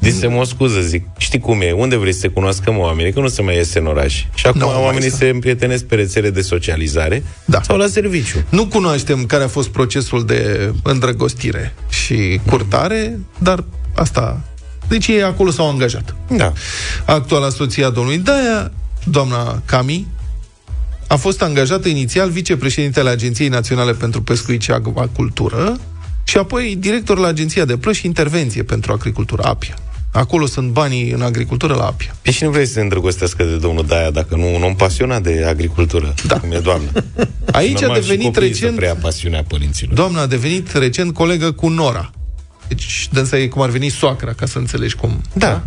[0.00, 0.12] gând...
[0.12, 3.20] Dise o scuză, zic, știi cum e, unde vrei să se cunoască mă, oamenii, că
[3.20, 4.24] nu se mai iese în oraș.
[4.34, 5.24] Și acum Nu, mai oamenii este.
[5.24, 7.62] se împrietenesc pe rețele de socializare Da.
[7.62, 8.36] sau la serviciu.
[8.48, 14.40] Nu cunoaștem care a fost procesul de îndrăgostire și curtare, dar asta...
[14.88, 16.14] Deci ei acolo s-au angajat.
[16.36, 16.52] Da.
[17.04, 18.72] Actuala soție a domnului Daia,
[19.04, 20.06] doamna Cami,
[21.06, 25.78] a fost angajată inițial vicepreședintele Agenției Naționale pentru Pescuit și Acvacultură
[26.24, 29.78] și apoi director la Agenția de Plăși și Intervenție pentru Agricultură, APIA.
[30.12, 32.16] Acolo sunt banii în agricultură la APIA.
[32.22, 35.22] Păi și nu vrei să se îndrăgostească de domnul Daia dacă nu un om pasionat
[35.22, 36.38] de agricultură, da.
[36.38, 36.88] cum e doamna.
[37.52, 38.70] Aici a Normal și devenit copiii recent...
[38.70, 39.94] să preia pasiunea părinților.
[39.94, 42.10] Doamna a devenit recent colegă cu Nora.
[42.68, 45.20] Deci, dânsa e cum ar veni soacra, ca să înțelegi cum.
[45.32, 45.62] Da.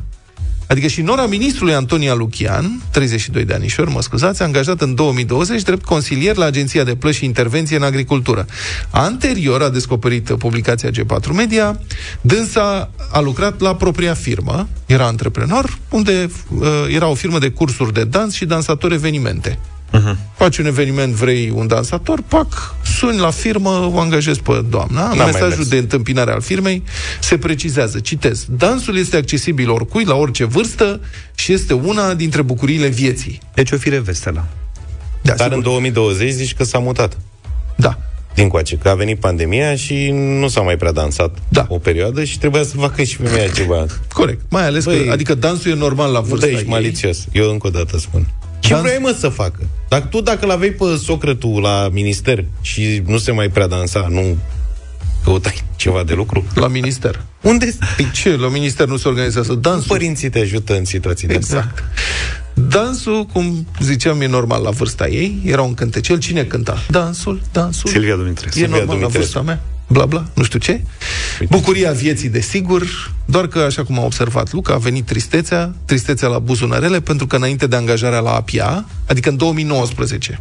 [0.68, 5.86] Adică și Nora ministrului Antonia Luchian, 32 de anișori, mă scuzați, angajat în 2020 drept
[5.86, 8.46] consilier la Agenția de Plăși și Intervenție în Agricultură.
[8.90, 11.80] Anterior a descoperit publicația G4 Media,
[12.22, 17.94] dânsa a lucrat la propria firmă, era antreprenor, unde uh, era o firmă de cursuri
[17.94, 19.60] de dans și dansatori evenimente.
[19.94, 20.16] Uh-huh.
[20.36, 25.02] Faci un eveniment, vrei un dansator, pac, suni la firmă, o angajezi pe doamna.
[25.02, 25.68] În N-am mai mesajul mers.
[25.68, 26.84] de întâmpinare al firmei
[27.22, 31.00] se precizează, citez, dansul este accesibil oricui, la orice vârstă
[31.36, 33.40] și este una dintre bucuriile vieții.
[33.54, 34.46] Deci o fire vesela.
[35.22, 35.54] Da, Dar sigur.
[35.54, 37.18] în 2020 zici că s-a mutat
[37.76, 37.98] Da.
[38.36, 41.66] din coace, că a venit pandemia și nu s-a mai prea dansat Da.
[41.70, 43.86] o perioadă și trebuia să facă și femeia ceva.
[44.14, 44.42] Corect.
[44.50, 46.70] Mai ales Băi, că, adică dansul e normal la Nu vârsta da, ești ei.
[46.72, 47.26] malițios.
[47.32, 48.28] Eu încă o dată spun.
[48.64, 49.60] Ce Dans- vrei, mă, să facă?
[49.90, 54.08] Dacă tu, dacă l-aveai pe socră tu la minister și nu se mai prea dansa,
[54.10, 54.38] nu
[55.24, 57.22] căutai ceva de lucru, La minister.
[57.42, 58.36] unde Păi ce?
[58.36, 59.88] La minister nu se organizează dansul?
[59.88, 61.58] părinții te ajută în situații de astea?
[61.58, 61.84] Exact.
[62.70, 65.42] Dansul, cum ziceam, e normal la vârsta ei.
[65.46, 66.18] Era un cântecel.
[66.20, 66.84] Cine cânta?
[66.90, 67.90] Dansul, dansul.
[67.90, 68.58] Silvia Dumitrescu.
[68.60, 69.20] E Silvia normal la Dumitrescu.
[69.40, 69.62] vârsta mea.
[69.94, 70.82] Bla, bla, nu știu ce.
[71.50, 76.40] Bucuria vieții, desigur, doar că, așa cum a observat Luca, a venit tristețea, tristețea la
[76.40, 80.40] buzunarele, pentru că înainte de angajarea la APIA, adică în 2019,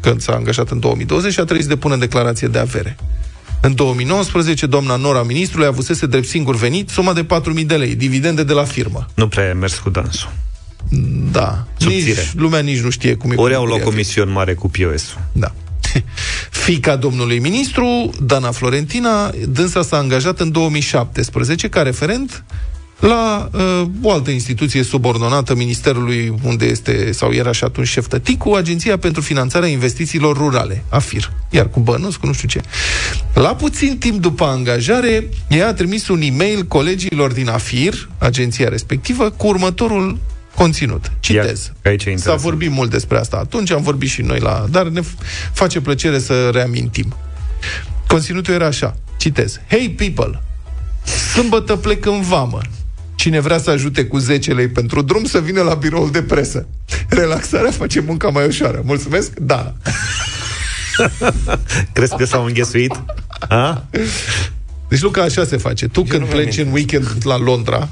[0.00, 2.96] când s-a angajat în 2020, a trebuit să depună declarație de avere.
[3.60, 7.26] În 2019, doamna Nora ministrului avusese drept singur venit suma de
[7.60, 9.06] 4.000 de lei, dividende de la firmă.
[9.14, 10.32] Nu prea e mers cu dansul.
[11.32, 11.66] Da.
[11.76, 12.20] Subțire.
[12.20, 13.34] Nici, lumea nici nu știe cum e.
[13.36, 15.20] Ori cu au luat bucuria comision mare cu POS-ul.
[15.32, 15.52] Da.
[16.66, 22.44] Fica domnului ministru, Dana Florentina, dânsa s-a angajat în 2017 ca referent
[23.00, 28.52] la uh, o altă instituție subordonată Ministerului unde este sau era și atunci șef Tăticu,
[28.52, 32.60] Agenția pentru Finanțarea Investițiilor Rurale, AFIR, iar cu bănuți, cu nu știu ce.
[33.34, 39.30] La puțin timp după angajare, ea a trimis un e-mail colegilor din AFIR, agenția respectivă,
[39.30, 40.18] cu următorul
[40.54, 41.12] conținut.
[41.20, 41.64] Citez.
[41.84, 42.40] Ia, aici e S-a interesant.
[42.40, 44.66] vorbit mult despre asta atunci, am vorbit și noi la...
[44.70, 47.14] Dar ne f- face plăcere să reamintim.
[48.06, 49.60] Conținutul era așa, citez.
[49.68, 50.42] Hey people,
[51.34, 52.60] sâmbătă plec în vamă.
[53.14, 56.66] Cine vrea să ajute cu 10 lei pentru drum să vină la biroul de presă.
[57.08, 58.82] Relaxarea face munca mai ușoară.
[58.84, 59.74] Mulțumesc, da.
[61.92, 63.02] Crezi că s-au înghesuit?
[63.48, 63.84] A?
[64.88, 65.88] Deci, Luca, așa se face.
[65.88, 67.88] Tu când nu pleci în weekend la Londra,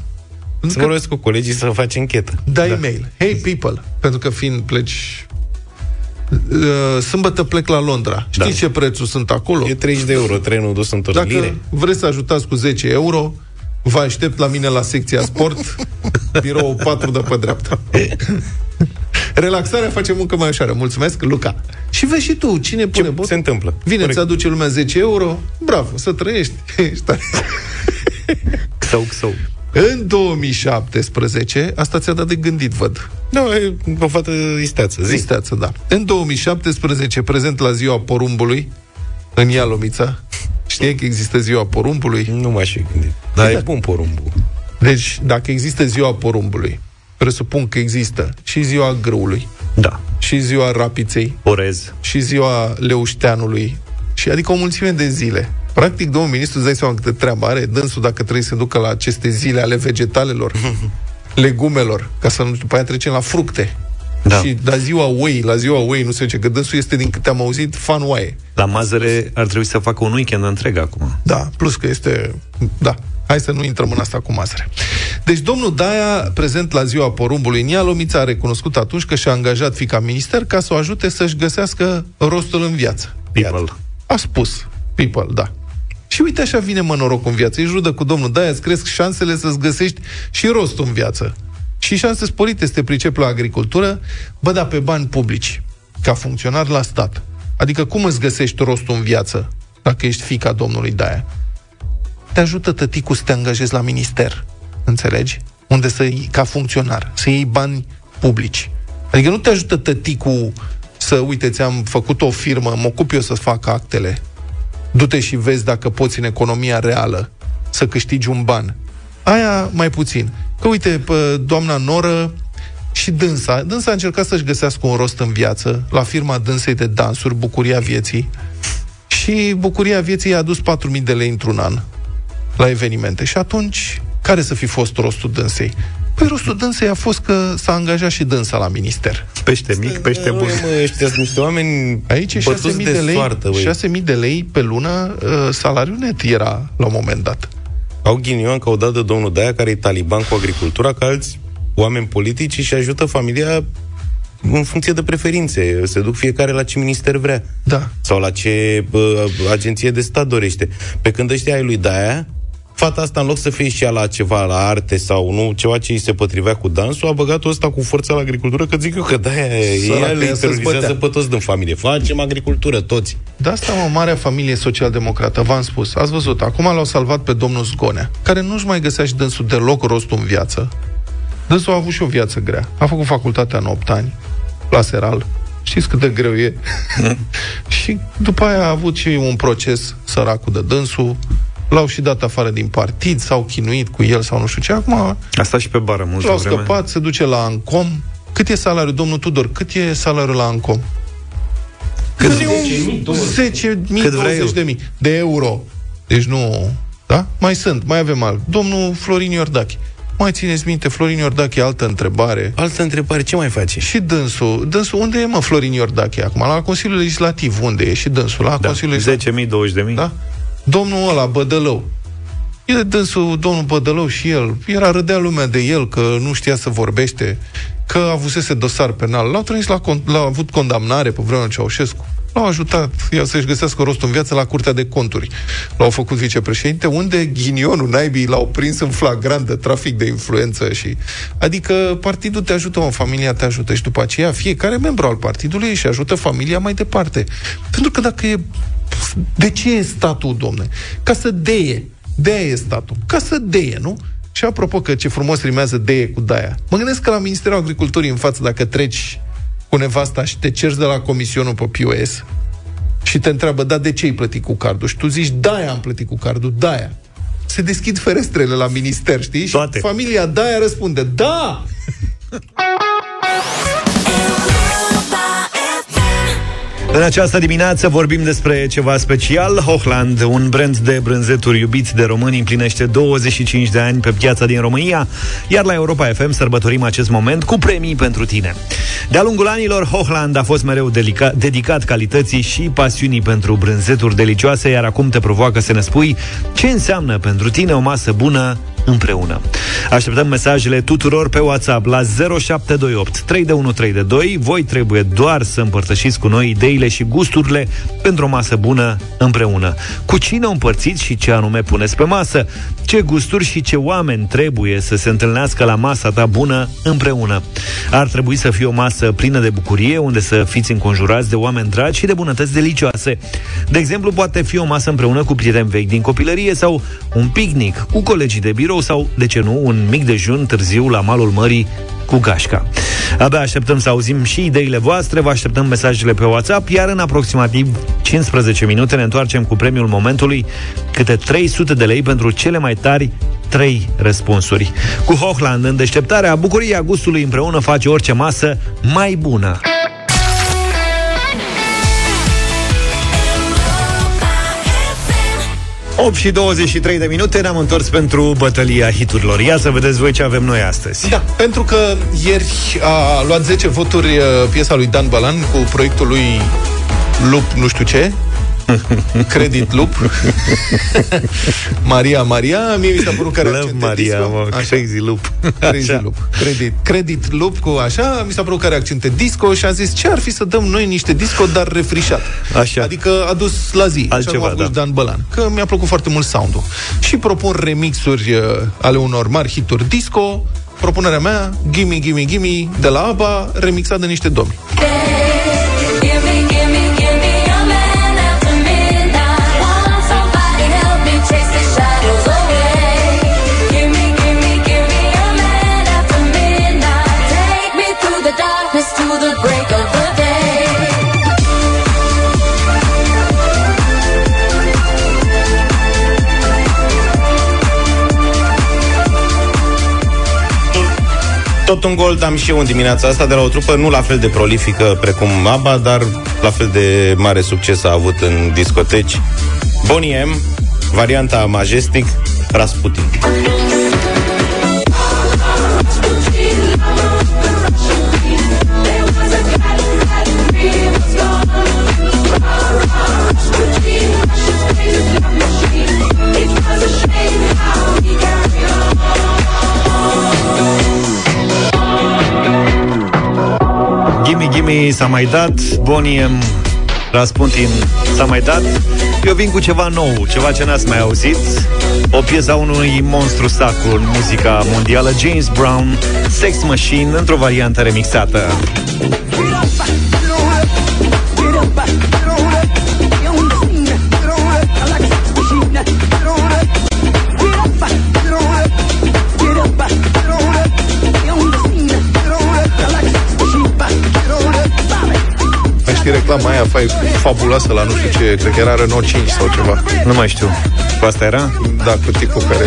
[0.66, 2.32] Să vorbesc cu colegii să faci închetă.
[2.44, 2.74] dai da.
[2.74, 3.08] e-mail.
[3.18, 5.26] Hey people, pentru că fiind pleci
[6.50, 8.26] uh, sâmbătă plec la Londra.
[8.30, 8.50] Știi Da.
[8.56, 9.68] ce prețuri sunt acolo?
[9.68, 11.56] E 30 de euro, trenul dus întors Dacă lire.
[11.68, 13.34] vreți să ajutați cu 10 euro,
[13.82, 15.74] vă aștept la mine la secția sport,
[16.42, 17.78] birou 4 de pe dreapta.
[19.34, 20.72] Relaxarea face muncă mai ușoară.
[20.72, 21.54] Mulțumesc, Luca.
[21.90, 23.26] Și vezi și tu, cine pune Ce bot?
[23.26, 23.74] se întâmplă?
[23.84, 24.10] Vine, Corect.
[24.10, 26.52] îți aduce lumea 10 euro, bravo, să trăiești.
[26.76, 27.20] Ești tare.
[28.78, 29.34] Xău, xău.
[29.72, 33.10] În 2017, asta ți-a dat de gândit, văd.
[33.30, 34.30] Da, e o fată
[34.60, 35.10] isteață, zi.
[35.10, 35.72] Zisteață, da.
[35.88, 38.72] În 2017, prezent la ziua porumbului,
[39.34, 40.20] în Ialomița,
[40.66, 42.28] știi că există ziua porumbului?
[42.32, 43.12] Nu m-aș fi gândit.
[43.34, 43.58] Dar Da.
[43.58, 44.32] e bun porumbul.
[44.80, 46.80] Deci, dacă există ziua porumbului,
[47.16, 50.00] presupun că există și ziua grâului, Da.
[50.18, 51.92] și ziua rapiței, Orez.
[52.00, 53.76] și ziua leușteanului,
[54.14, 55.52] și adică o mulțime de zile.
[55.74, 58.78] Practic, domnul ministru, îți dai seama câtă treabă are, dânsul dacă trebuie să se ducă
[58.78, 60.52] la aceste zile ale vegetalelor,
[61.34, 63.76] legumelor, ca să nu după aia trecem la fructe.
[64.22, 64.36] Da.
[64.36, 67.28] Și la ziua oei, la ziua oei, nu se zice, că dânsul este, din câte
[67.28, 68.36] am auzit, fan oaie.
[68.54, 71.18] La Mazăre ar trebui să facă un weekend întreg acum.
[71.22, 72.34] Da, plus că este...
[72.78, 72.94] Da,
[73.26, 74.68] hai să nu intrăm în asta cu mazăre.
[75.24, 79.74] Deci domnul Daia, prezent la ziua porumbului în Ialomița, a recunoscut atunci că și-a angajat
[79.74, 83.16] fica minister ca să o ajute să-și găsească rostul în viață.
[83.32, 83.64] People.
[84.06, 84.66] A spus.
[84.94, 85.52] People, da.
[86.12, 87.60] Și uite așa vine mă noroc în viață.
[87.60, 91.36] Îi judă cu domnul Daia, îți cresc șansele să-ți găsești și rostul în viață.
[91.78, 94.00] Și șanse sporite să te pricepi la agricultură,
[94.40, 95.62] bă, da, pe bani publici,
[96.02, 97.22] ca funcționar la stat.
[97.56, 99.48] Adică cum îți găsești rostul în viață
[99.82, 101.24] dacă ești fica domnului Daia?
[102.32, 104.44] Te ajută tăticul să te angajezi la minister,
[104.84, 105.38] înțelegi?
[105.66, 107.86] Unde să iei, ca funcționar, să iei bani
[108.18, 108.70] publici.
[109.12, 110.52] Adică nu te ajută tăticul
[110.96, 114.22] să, uite, ți-am făcut o firmă, mă ocup eu să fac actele,
[114.92, 117.30] du-te și vezi dacă poți în economia reală
[117.70, 118.74] să câștigi un ban.
[119.22, 120.32] Aia mai puțin.
[120.60, 122.34] Că uite, pe doamna Noră
[122.92, 126.86] și dânsa, dânsa a încercat să-și găsească un rost în viață la firma dânsei de
[126.86, 128.30] dansuri, Bucuria Vieții,
[129.06, 131.78] și Bucuria Vieții i-a adus 4.000 de lei într-un an
[132.56, 133.24] la evenimente.
[133.24, 135.72] Și atunci, care să fi fost rostul dânsei?
[136.22, 139.26] Păi rostul dânsei a fost că s-a angajat și dânsa la minister.
[139.44, 140.48] Pește mic, pește bun.
[140.62, 143.68] Mă, ăștia sunt niște oameni Aici e 6.000 bătuți de, de, lei, soartă, băi.
[143.96, 147.48] 6.000 de lei pe lună uh, salariu net era la un moment dat.
[148.02, 151.40] Au ghinion că au dat de domnul Daia, care e taliban cu agricultura, ca alți
[151.74, 153.64] oameni politici și ajută familia
[154.52, 155.82] în funcție de preferințe.
[155.84, 157.44] Se duc fiecare la ce minister vrea.
[157.62, 157.88] Da.
[158.00, 160.68] Sau la ce bă, agenție de stat dorește.
[161.00, 162.26] Pe când ăștia ai lui Daia,
[162.74, 165.78] fata asta, în loc să fie și ea la ceva, la arte sau nu, ceva
[165.78, 168.94] ce îi se potrivea cu dansul, a băgat-o ăsta cu forța la agricultură, că zic
[168.94, 169.48] eu că Daia,
[169.86, 170.96] Săracă, ea le ea se terorizează zbătea.
[170.96, 171.74] pe toți din familie.
[171.74, 173.16] Facem agricultură, toți.
[173.36, 177.64] De asta, mă, marea familie social-democrată, v-am spus, ați văzut, acum l-au salvat pe domnul
[177.64, 180.68] Zgonea, care nu-și mai găsea și dânsul deloc rostul în viață.
[181.48, 182.68] Dânsul a avut și o viață grea.
[182.78, 184.14] A făcut facultatea în 8 ani,
[184.70, 185.26] la Seral,
[185.62, 186.54] Știți cât de greu e?
[187.82, 191.16] și după aia a avut și un proces săracul de dânsul,
[191.72, 194.72] l-au și dat afară din partid, s-au chinuit cu el sau nu știu ce.
[194.72, 196.54] Acum Asta și pe bară multă l-au vreme.
[196.54, 197.86] scăpat, se duce la Ancom.
[198.32, 199.52] Cât e salariul, domnul Tudor?
[199.52, 200.78] Cât e salariul la Ancom?
[202.16, 202.30] Cât?
[202.32, 204.76] 10.000, Cât vrea el.
[204.76, 205.60] 20.000 de euro.
[206.06, 206.70] Deci nu...
[207.06, 207.26] Da?
[207.38, 208.40] Mai sunt, mai avem alt.
[208.44, 209.76] Domnul Florin Iordache.
[210.18, 212.52] Mai țineți minte, Florin Iordache, altă întrebare.
[212.56, 213.80] Altă întrebare, ce mai face?
[213.80, 216.40] Și dânsul, dânsul, unde e mă Florin Iordache acum?
[216.40, 217.94] La Consiliul Legislativ, unde e?
[217.94, 218.68] Și dânsul, la Da.
[218.68, 219.48] Consiliul Legislativ.
[219.84, 219.94] 10.000, 20.000.
[219.94, 220.10] Da?
[220.64, 221.84] Domnul ăla, Bădălău.
[222.64, 224.56] E dânsul, domnul Bădălău și el.
[224.66, 227.38] Era râdea lumea de el, că nu știa să vorbește,
[227.86, 229.30] că avusese dosar penal.
[229.30, 232.06] L-au trimis la, con- l-a avut condamnare pe vremea lui Ceaușescu.
[232.32, 235.28] L-au ajutat el să-și găsească rostul în viață la Curtea de Conturi.
[235.76, 240.96] L-au făcut vicepreședinte, unde ghinionul naibii l-au prins în flagrant de trafic de influență și...
[241.38, 245.70] Adică partidul te ajută, o familia te ajută și după aceea fiecare membru al partidului
[245.70, 247.24] își ajută familia mai departe.
[247.70, 248.40] Pentru că dacă e
[249.34, 250.68] de ce e statul, domne?
[251.02, 251.84] Ca să deie.
[252.14, 252.96] de e statul.
[253.06, 253.96] Ca să deie, nu?
[254.32, 256.56] Și apropo că ce frumos rimează deie cu daia.
[256.70, 259.20] Mă gândesc că la Ministerul Agriculturii în față, dacă treci
[259.68, 262.24] cu nevasta și te cerți de la comisionul pe POS
[263.02, 264.88] și te întreabă, da, de ce ai plătit cu cardul?
[264.88, 266.90] Și tu zici, da, am plătit cu cardul, da.
[267.46, 269.48] Se deschid ferestrele la minister, știi?
[269.48, 269.78] Toate.
[269.78, 271.64] Și familia Daia răspunde, da!
[276.94, 279.58] În această dimineață vorbim despre ceva special.
[279.58, 284.60] Hochland, un brand de brânzeturi iubit de români, împlinește 25 de ani pe piața din
[284.60, 285.08] România,
[285.48, 288.54] iar la Europa FM sărbătorim acest moment cu premii pentru tine.
[289.10, 294.68] De-a lungul anilor, Hochland a fost mereu delica- dedicat calității și pasiunii pentru brânzeturi delicioase,
[294.68, 296.16] iar acum te provoacă să ne spui
[296.54, 299.40] ce înseamnă pentru tine o masă bună împreună.
[299.90, 302.02] Așteptăm mesajele tuturor pe WhatsApp la
[302.38, 304.36] 0728 3 de 1 3 de 2.
[304.40, 307.68] Voi trebuie doar să împărtășiți cu noi ideile și gusturile
[308.02, 309.74] pentru o masă bună împreună.
[310.04, 312.46] Cu cine o împărțiți și ce anume puneți pe masă?
[312.84, 317.42] Ce gusturi și ce oameni trebuie să se întâlnească la masa ta bună împreună?
[317.90, 321.68] Ar trebui să fie o masă plină de bucurie, unde să fiți înconjurați de oameni
[321.68, 323.18] dragi și de bunătăți delicioase.
[323.70, 326.82] De exemplu, poate fi o masă împreună cu prieteni vechi din copilărie sau
[327.14, 331.00] un picnic cu colegii de birou sau, de ce nu, un mic dejun târziu la
[331.00, 331.66] malul mării
[332.06, 332.66] cu gașca.
[333.18, 337.76] Abia așteptăm să auzim și ideile voastre, vă așteptăm mesajele pe WhatsApp, iar în aproximativ
[338.02, 340.44] 15 minute ne întoarcem cu premiul momentului,
[340.92, 343.10] câte 300 de lei pentru cele mai tari
[343.48, 344.72] 3 răspunsuri.
[345.04, 348.58] Cu Hochland în deșteptarea, bucuria gustului împreună face orice masă
[348.94, 349.60] mai bună.
[356.04, 359.40] 8 și 23 de minute ne-am întors pentru bătălia hiturilor.
[359.40, 361.08] Ia să vedeți voi ce avem noi astăzi.
[361.08, 366.06] Da, pentru că ieri a luat 10 voturi uh, piesa lui Dan Balan cu proiectul
[366.06, 366.40] lui
[367.30, 368.12] Lup nu știu ce,
[369.34, 370.10] Credit Lup
[371.84, 374.30] Maria Maria Mie mi s-a părut că Love accente Maria, disco.
[374.30, 374.66] mă, Așa.
[374.68, 375.32] crazy loop.
[375.58, 376.00] Crazy Așa.
[376.02, 379.70] Loop Credit, Credit Loop cu așa Mi s-a părut că are accente disco Și a
[379.72, 382.20] zis ce ar fi să dăm noi niște disco Dar refrișat
[382.56, 382.82] Așa.
[382.82, 384.80] Adică adus la zi Altceva, Așa cum a pus da.
[384.80, 386.62] Dan Bălan Că mi-a plăcut foarte mult sound-ul
[387.00, 388.40] Și propun remixuri uh,
[388.80, 390.44] ale unor mari hituri disco
[390.80, 394.58] Propunerea mea Gimme, Gimme, Gimme De la ABBA Remixat de niște domi
[421.72, 424.02] Tot un gol am și eu în dimineața asta de la o trupă nu la
[424.02, 426.02] fel de prolifică precum ABBA, dar
[426.42, 429.20] la fel de mare succes a avut în discoteci.
[429.86, 430.40] Bonnie M,
[430.94, 432.06] varianta Majestic,
[432.50, 433.04] Rasputin.
[454.64, 456.38] Gimme Gimme s-a mai dat, Bonnie M,
[457.12, 457.68] Rasputin
[458.16, 458.62] s-a mai dat.
[459.24, 461.36] Eu vin cu ceva nou, ceva ce n-ați mai auzit.
[462.10, 465.98] O piesă a unui monstru sacru în muzica mondială, James Brown,
[466.28, 468.46] Sex Machine, într-o variantă remixată.
[486.32, 486.86] Reclama aia fai,
[487.18, 489.82] fabuloasă la nu știu ce, cred că era Renault 5 sau ceva.
[490.04, 490.46] Nu mai știu.
[491.00, 491.50] Cu asta era?
[491.84, 492.66] Da, cu tipul care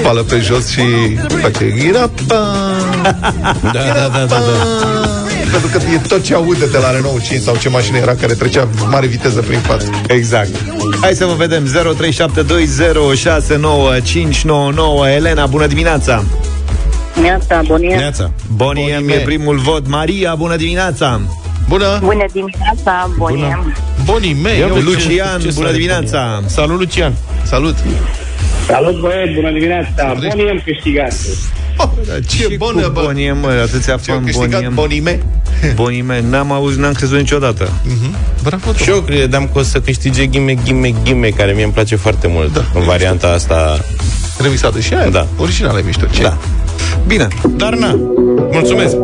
[0.00, 0.82] spală pe jos și
[1.42, 2.10] face ghirapa.
[3.62, 4.36] Da, da, da, da, da.
[5.50, 8.34] Pentru că e tot ce aude de la Renault 5 sau ce mașină era care
[8.34, 9.90] trecea mare viteză prin față.
[10.06, 10.50] Exact.
[11.00, 11.72] Hai să vă vedem 0372069599
[15.14, 16.24] Elena, bună dimineața
[17.20, 17.96] Neața, bunie.
[17.96, 18.30] Neața.
[18.54, 19.12] Boniem Bonime.
[19.12, 21.20] e primul vot Maria, bună dimineața
[21.68, 21.98] Bună!
[22.02, 23.58] Bună dimineața, bunie.
[24.04, 24.58] Bonii mei!
[24.58, 27.12] Ia eu- uite, Lucian, ce bună sare dimineața Salut, Lucian.
[27.42, 27.76] Salut!
[28.66, 30.14] Salut, băieți, bună dimineața!
[30.14, 31.12] Bonii am câștigat.
[31.76, 31.88] Oh,
[32.28, 33.00] ce Și bună, cu bă!
[33.04, 35.22] Boniem, mă, atâția Ce-au fan câștigat Boniem bonii mei?
[35.80, 37.68] Bonime, n-am auzit, n-am crezut niciodată
[38.42, 41.96] Bravo, Și eu credeam că o să câștige Ghimeș, Ghimeș, Ghimeș, care mie îmi place
[41.96, 42.52] foarte mult.
[42.52, 42.64] Da.
[42.74, 43.78] În varianta asta.
[44.42, 45.08] Remisată și aia?
[45.08, 45.26] Da.
[45.36, 46.06] Originală e mișto.
[46.06, 46.22] Ce?
[46.22, 46.36] Da.
[47.06, 47.98] Bine, Dar na,
[48.52, 48.96] mulțumesc.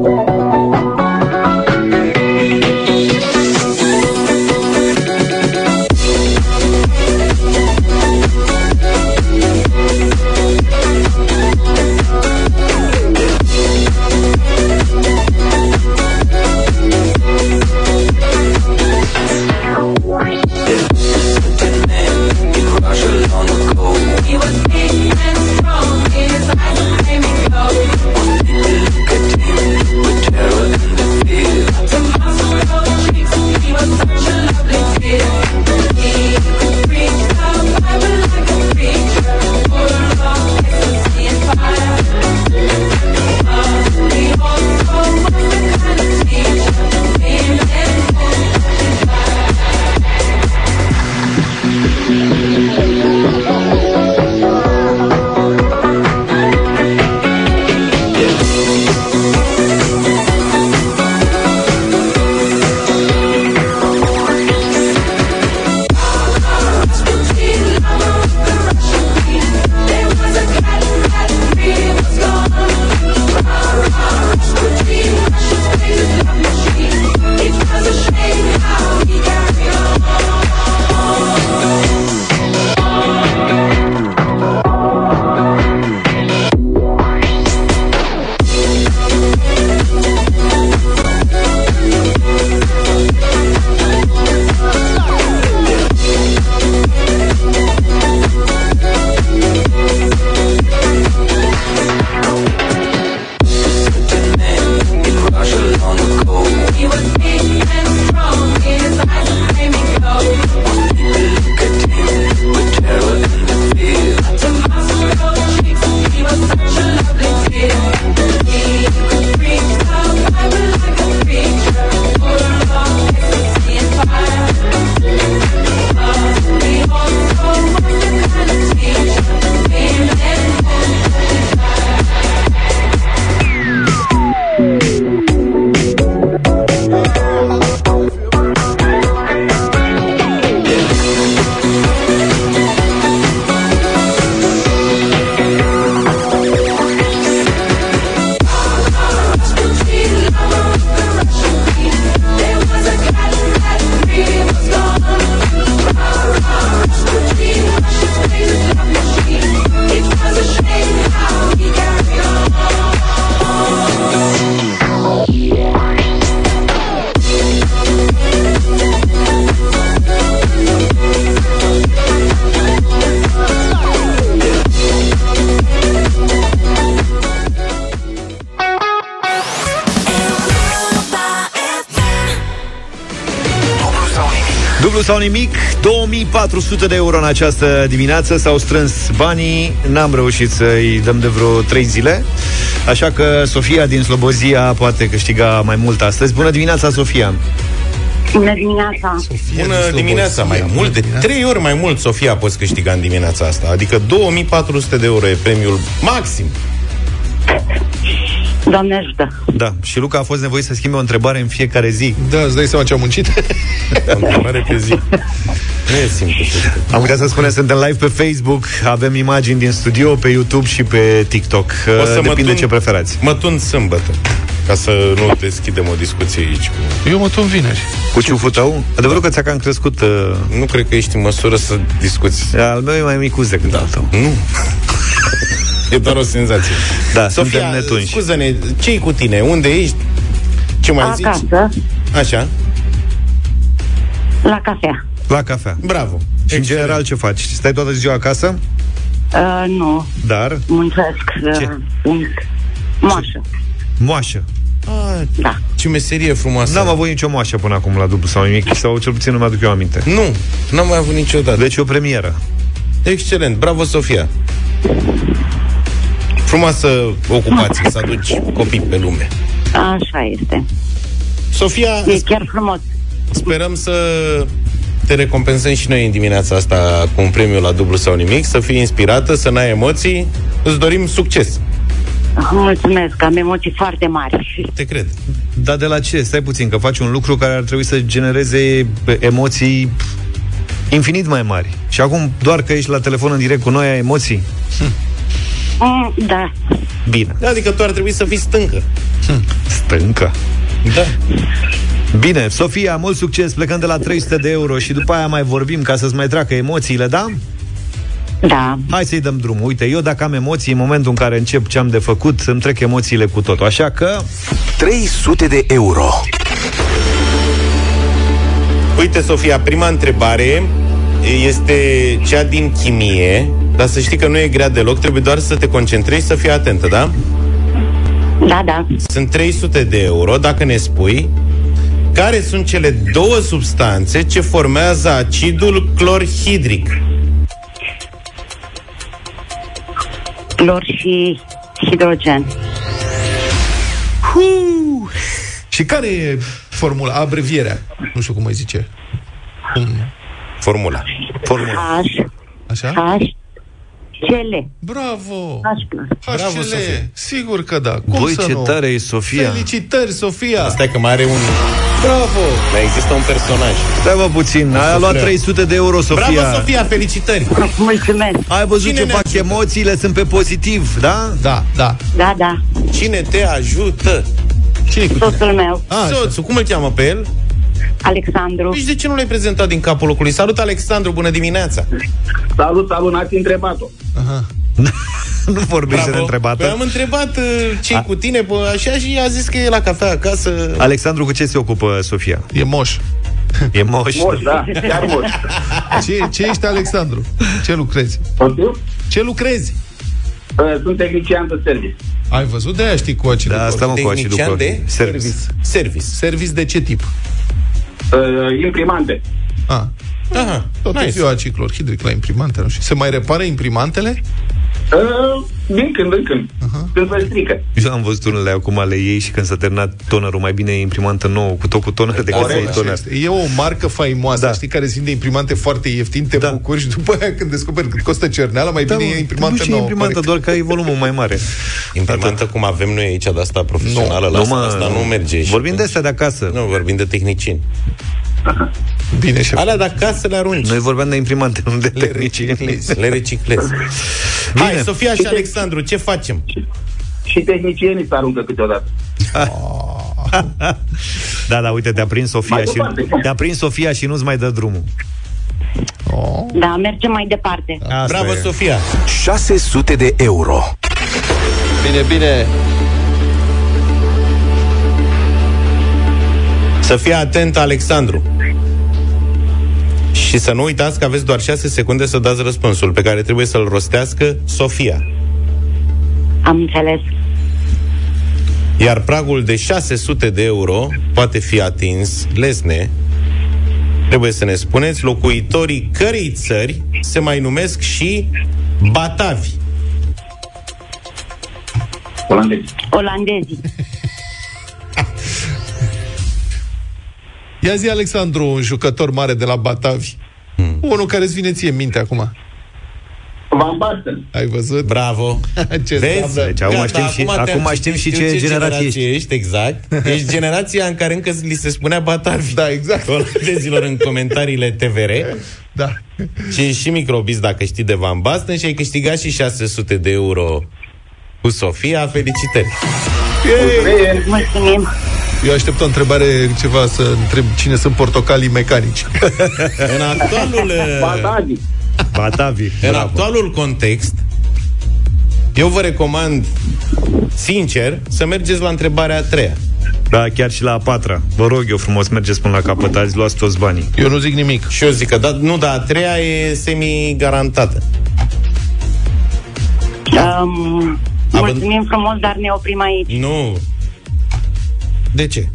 [185.19, 191.19] Sau nimic, 2400 de euro în această dimineață S-au strâns banii, n-am reușit să-i dăm
[191.19, 192.25] de vreo 3 zile
[192.89, 197.35] Așa că Sofia din Slobozia poate câștiga mai mult astăzi Bună dimineața, Sofia!
[198.33, 199.17] Bună dimineața!
[199.63, 203.69] Bună dimineața, mai mult de trei ori mai mult, Sofia, poți câștiga în dimineața asta.
[203.73, 206.45] Adică 2400 de euro e premiul maxim.
[208.71, 209.43] Doamne ajută!
[209.57, 212.55] Da, și Luca a fost nevoit să schimbe o întrebare în fiecare zi Da, îți
[212.55, 213.27] dai seama ce am muncit?
[214.09, 214.91] O întrebare pe zi.
[215.91, 216.71] Nu e simplu să știi.
[216.93, 220.83] Am putea să spunem, suntem live pe Facebook Avem imagini din studio, pe YouTube și
[220.83, 221.71] pe TikTok
[222.03, 224.11] O să mă Depinde tun- ce preferați Mă tun sâmbătă,
[224.67, 226.69] ca să nu deschidem o discuție aici.
[226.69, 227.09] Cu...
[227.09, 227.79] Eu mă tot vineri.
[228.15, 228.85] Cu ciuful tău?
[228.99, 230.09] Adevărul că ți-a cam crescut uh,
[230.59, 232.57] Nu cred că ești în măsură să discuți.
[232.57, 234.33] Al meu e mai micuț decât al tău Nu.
[235.93, 236.73] E doar o senzație.
[237.15, 239.41] Da, Sofia, suntem netunși scuză-ne, ce cu tine?
[239.41, 239.97] Unde ești?
[240.81, 241.27] Ce mai zici?
[241.27, 241.69] Acasă,
[242.15, 242.49] Așa,
[244.43, 245.07] la cafea.
[245.29, 245.77] La cafea.
[245.81, 246.19] bravo.
[246.49, 247.41] Și în general ce faci?
[247.41, 248.59] Stai toată ziua acasă?
[249.35, 251.59] Uh, nu, Dar muncesc.
[251.59, 251.65] Ce?
[251.65, 252.23] Uh, un
[253.01, 253.41] moașă.
[253.99, 254.43] moașă.
[254.87, 255.57] Ah, Da.
[255.75, 256.73] ce meserie frumoasă.
[256.73, 259.61] N-am avut nicio moașă până acum la dublu sau nimic, sau cel puțin nu mi-aduc
[259.63, 260.03] eu aminte.
[260.05, 260.35] Nu,
[260.77, 261.59] n-am mai avut niciodată.
[261.61, 262.41] Deci e o premieră.
[263.03, 264.29] Excelent, bravo, Sofia.
[266.49, 266.89] Frumoasă
[267.29, 269.29] ocupație, să aduci copii pe lume.
[269.73, 270.65] Așa este.
[271.53, 272.79] Sofia, E chiar frumos.
[273.31, 273.93] sperăm să
[275.07, 278.61] te recompensăm și noi în dimineața asta cu un premiu la dublu sau nimic, să
[278.61, 280.27] fii inspirată, să n-ai emoții.
[280.63, 281.61] Îți dorim succes.
[282.53, 284.67] Mulțumesc, am emoții foarte mari.
[284.75, 285.07] Te cred.
[285.55, 286.23] Dar de la ce?
[286.23, 288.87] Stai puțin, că faci un lucru care ar trebui să genereze
[289.19, 289.91] emoții
[290.91, 291.75] infinit mai mari.
[291.89, 294.43] Și acum, doar că ești la telefon în direct cu noi, ai emoții?
[295.79, 296.53] Mm, da.
[297.09, 297.37] Bine.
[297.45, 298.83] Adică tu ar trebui să fii stâncă.
[299.67, 300.31] Stâncă.
[300.95, 301.03] Da.
[302.19, 305.83] Bine, Sofia, mult succes, plecând de la 300 de euro și după aia mai vorbim
[305.83, 307.27] ca să-ți mai treacă emoțiile, da?
[308.41, 308.79] Da.
[308.91, 309.67] Hai să-i dăm drumul.
[309.67, 312.61] Uite, eu dacă am emoții, în momentul în care încep ce am de făcut, îmi
[312.61, 313.67] trec emoțiile cu totul.
[313.67, 314.21] Așa că...
[314.79, 316.09] 300 de euro.
[318.99, 320.63] Uite, Sofia, prima întrebare
[321.47, 321.83] este
[322.27, 323.49] cea din chimie,
[323.79, 326.35] dar să știi că nu e grea deloc, trebuie doar să te concentrezi și să
[326.35, 327.11] fii atentă, da?
[328.47, 328.87] Da, da.
[329.09, 331.29] Sunt 300 de euro, dacă ne spui
[332.13, 336.99] care sunt cele două substanțe ce formează acidul clorhidric.
[340.57, 341.41] Clor și
[341.91, 342.47] hidrogen.
[344.33, 345.11] Huu!
[345.69, 347.79] Și care e formula, abrevierea?
[348.15, 348.89] Nu știu cum îi zice.
[349.75, 349.87] Cum?
[350.61, 351.03] Formula.
[351.43, 352.01] Formula.
[352.03, 352.25] H,
[352.71, 352.93] Așa?
[353.19, 353.38] H,
[354.27, 354.69] cele.
[354.79, 355.61] Bravo!
[355.63, 356.07] H plus.
[356.37, 356.63] Bravo, HCL.
[356.63, 357.09] Sofia.
[357.13, 357.91] Sigur că da.
[358.11, 358.63] Cum Băi, să ce nu?
[358.63, 359.51] tare e Sofia.
[359.51, 360.69] Felicitări, Sofia!
[360.69, 361.37] Stai că mai are un...
[362.03, 362.45] Bravo!
[362.73, 363.73] Mai există un personaj.
[364.01, 366.41] Stai mă puțin, ai luat 300 de euro, Sofia.
[366.41, 367.47] Bravo, Sofia, felicitări!
[367.79, 368.37] Mulțumesc.
[368.49, 369.39] Ai văzut Cine ce ne fac ajută?
[369.45, 371.33] emoțiile, sunt pe pozitiv, da?
[371.43, 371.97] Da, da.
[372.17, 372.57] Da, da.
[372.93, 374.25] Cine te ajută?
[374.91, 375.25] Cine cu tine?
[375.31, 376.15] Soțul meu, A, așa.
[376.15, 377.27] Soțul, cum îl cheamă pe el?
[378.03, 378.71] Alexandru.
[378.73, 380.31] Deci de ce nu l-ai prezentat din capul locului?
[380.33, 381.85] Salut, Alexandru, bună dimineața!
[382.57, 383.85] Salut, salut, n-ați întrebat-o.
[385.55, 386.57] nu vorbește de întrebată.
[386.57, 389.81] Păi am întrebat uh, ce cu tine, pă, așa, și a zis că e la
[389.81, 390.75] cafea acasă.
[390.79, 392.41] Alexandru, cu ce se ocupă Sofia?
[392.53, 392.97] E moș.
[393.73, 394.17] E moș.
[394.17, 395.31] Moș, da, chiar moș.
[396.05, 397.25] Ce, ce ești, Alexandru?
[397.65, 398.21] Ce lucrezi?
[398.37, 398.77] Poftim?
[399.09, 399.75] Ce lucrezi?
[400.59, 401.97] Uh, Sunt tehnician de service.
[402.29, 402.77] Ai văzut?
[402.77, 404.91] De-aia știi cu acidul Da, asta mă cu acidul Tehnician de clorhidric.
[404.91, 405.35] Service.
[405.61, 406.05] Service.
[406.05, 407.01] Service de ce tip?
[408.13, 409.21] Uh, Imprimante.
[409.67, 409.83] Ah,
[410.35, 411.07] Aha, tot nice.
[411.07, 411.27] nice.
[411.27, 412.83] acid clorhidric la imprimante, nu știu.
[412.83, 414.23] Se mai repară imprimantele?
[414.93, 416.51] Uh, Din când în când.
[416.95, 417.61] Când se strică.
[417.85, 420.81] Eu am văzut unele acum ale ei și când s-a terminat tonerul, mai bine e
[420.81, 422.93] imprimantă nouă, cu tot cu toner decât să iei Așa toner.
[422.93, 423.15] este.
[423.17, 424.53] E o marcă faimoasă, Da.
[424.53, 426.51] știi, care sunt de imprimante foarte ieftine, te Da.
[426.51, 429.63] bucuri și după aia când descoperi cât costă cerneala, mai bine mă, e imprimantă nu
[429.63, 429.81] și nouă.
[429.81, 430.27] imprimantă, corect.
[430.27, 431.39] doar că ai volumul mai mare.
[431.93, 435.43] Imprimantă cum avem noi aici de asta profesională, la asta, asta nu merge.
[435.45, 436.51] Și- Vorbim de astea de acasă.
[436.55, 437.61] Nu, vorbim de tehnicieni.
[439.21, 439.59] Bine, șef.
[439.59, 440.69] Alea de acasă le arunci.
[440.69, 442.47] Noi vorbeam de imprimante, nu de tehnici.
[442.97, 443.73] Le reciclezi.
[444.55, 446.43] Hai, Sofia și Alexandru, ce facem?
[447.25, 448.85] Și tehnicienii se aruncă câteodată.
[451.49, 453.07] Da, da, uite, te-a prins Sofia Mai și departe.
[453.23, 454.83] te-a prins Sofia și nu-ți mai dă drumul.
[456.11, 456.47] Oh.
[456.53, 457.79] Da, mergem mai departe.
[457.83, 458.41] Asta Bravo, e.
[458.43, 458.77] Sofia!
[459.23, 460.63] 600 de euro.
[461.87, 462.47] Bine, bine.
[466.89, 468.23] Să fie atent, Alexandru.
[470.13, 473.47] Și să nu uitați că aveți doar 6 secunde să dați răspunsul pe care trebuie
[473.47, 475.07] să-l rostească Sofia.
[476.43, 477.01] Am înțeles.
[478.77, 482.91] Iar pragul de 600 de euro poate fi atins lesne.
[484.09, 488.27] Trebuie să ne spuneți locuitorii cărei țări se mai numesc și
[488.93, 489.51] batavi.
[492.29, 492.75] Olandezi.
[492.91, 493.61] Olandezii.
[497.61, 500.15] Ia zi, Alexandru, un jucător mare de la Batavi.
[500.57, 500.79] Hmm.
[500.81, 502.33] Unul care îți vine ție în minte acum.
[503.51, 504.27] Van Basten.
[504.33, 504.87] Ai văzut?
[504.87, 505.41] Bravo!
[505.87, 506.23] Ce Vezi?
[506.23, 506.53] înseamnă?
[506.53, 509.35] Deci acum știm și- te-am acum citit, știm și știu ce generație ești.
[509.35, 509.93] Exact.
[510.15, 512.55] Ești generația în care încă li se spunea batavi.
[512.55, 513.09] Da, exact.
[513.09, 515.11] Olandezilor în comentariile TVR.
[515.73, 515.89] Da.
[516.53, 520.11] Și ești și microbist dacă știi de Van Basten și ai câștigat și 600 de
[520.11, 520.65] euro
[521.41, 522.07] cu Sofia.
[522.07, 522.67] Felicitări!
[524.27, 524.89] Mulțumim.
[525.47, 529.05] Eu aștept o întrebare, ceva, să întreb cine sunt portocalii mecanici.
[529.97, 531.53] În actualul, Batavi.
[532.13, 532.65] Batavi.
[532.83, 534.15] în actualul context,
[535.55, 536.45] eu vă recomand,
[537.35, 539.53] sincer, să mergeți la întrebarea a treia.
[540.11, 541.21] Da, chiar și la a patra.
[541.37, 543.91] Vă rog eu frumos, mergeți până la capăt, azi luați toți banii.
[543.97, 544.69] Eu nu zic nimic.
[544.69, 547.83] Și eu zic că, da, nu, dar a treia e semi-garantată.
[550.43, 550.99] Um,
[551.33, 553.11] Având- mulțumim frumos, dar ne oprim aici.
[553.21, 553.59] Nu.
[555.13, 555.49] De ce?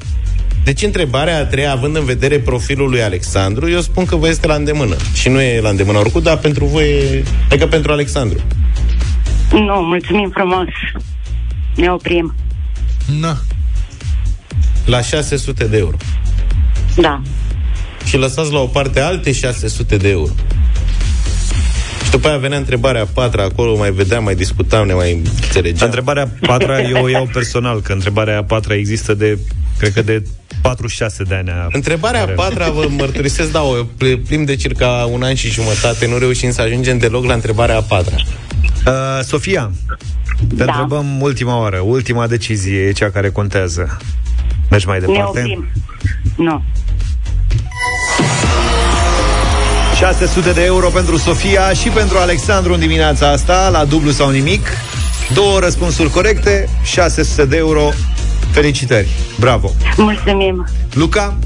[0.63, 4.47] Deci întrebarea a treia, având în vedere profilul lui Alexandru, eu spun că vă este
[4.47, 4.95] la îndemână.
[5.13, 7.23] Și nu e la îndemână oricum, dar pentru voi e...
[7.49, 8.39] Adică pentru Alexandru.
[9.51, 10.67] Nu, mulțumim frumos.
[11.75, 12.33] Ne oprim.
[13.19, 13.37] Na.
[14.85, 15.97] La 600 de euro.
[16.95, 17.21] Da.
[18.05, 20.31] Și lăsați la o parte alte 600 de euro.
[22.13, 25.85] Și după aia venea întrebarea a patra acolo, mai vedeam, mai discutam, ne mai înțelegeam.
[25.89, 29.37] Întrebarea a patra eu o iau personal, că întrebarea a patra există de,
[29.79, 30.23] cred că de
[30.61, 31.49] 46 de ani.
[31.49, 32.31] a- Întrebarea a are.
[32.33, 36.51] patra, vă mărturisesc, da, o pl- plimb de circa un an și jumătate, nu reușim
[36.51, 38.15] să ajungem deloc la întrebarea a patra.
[38.85, 39.71] Uh, Sofia,
[40.57, 40.63] te Da.
[40.65, 43.97] întrebăm ultima oară, ultima decizie e cea care contează.
[44.69, 45.39] Mergi mai Ne departe?
[45.39, 45.67] oprim.
[46.37, 46.63] Nu.
[49.99, 54.67] 600 de euro pentru Sofia și pentru Alexandru în dimineața asta, la dublu sau nimic.
[55.33, 57.89] Două răspunsuri corecte, 600 de euro.
[58.51, 59.07] Felicitări!
[59.39, 59.71] Bravo!
[59.97, 60.67] Mulțumim.
[60.93, 61.37] Luca,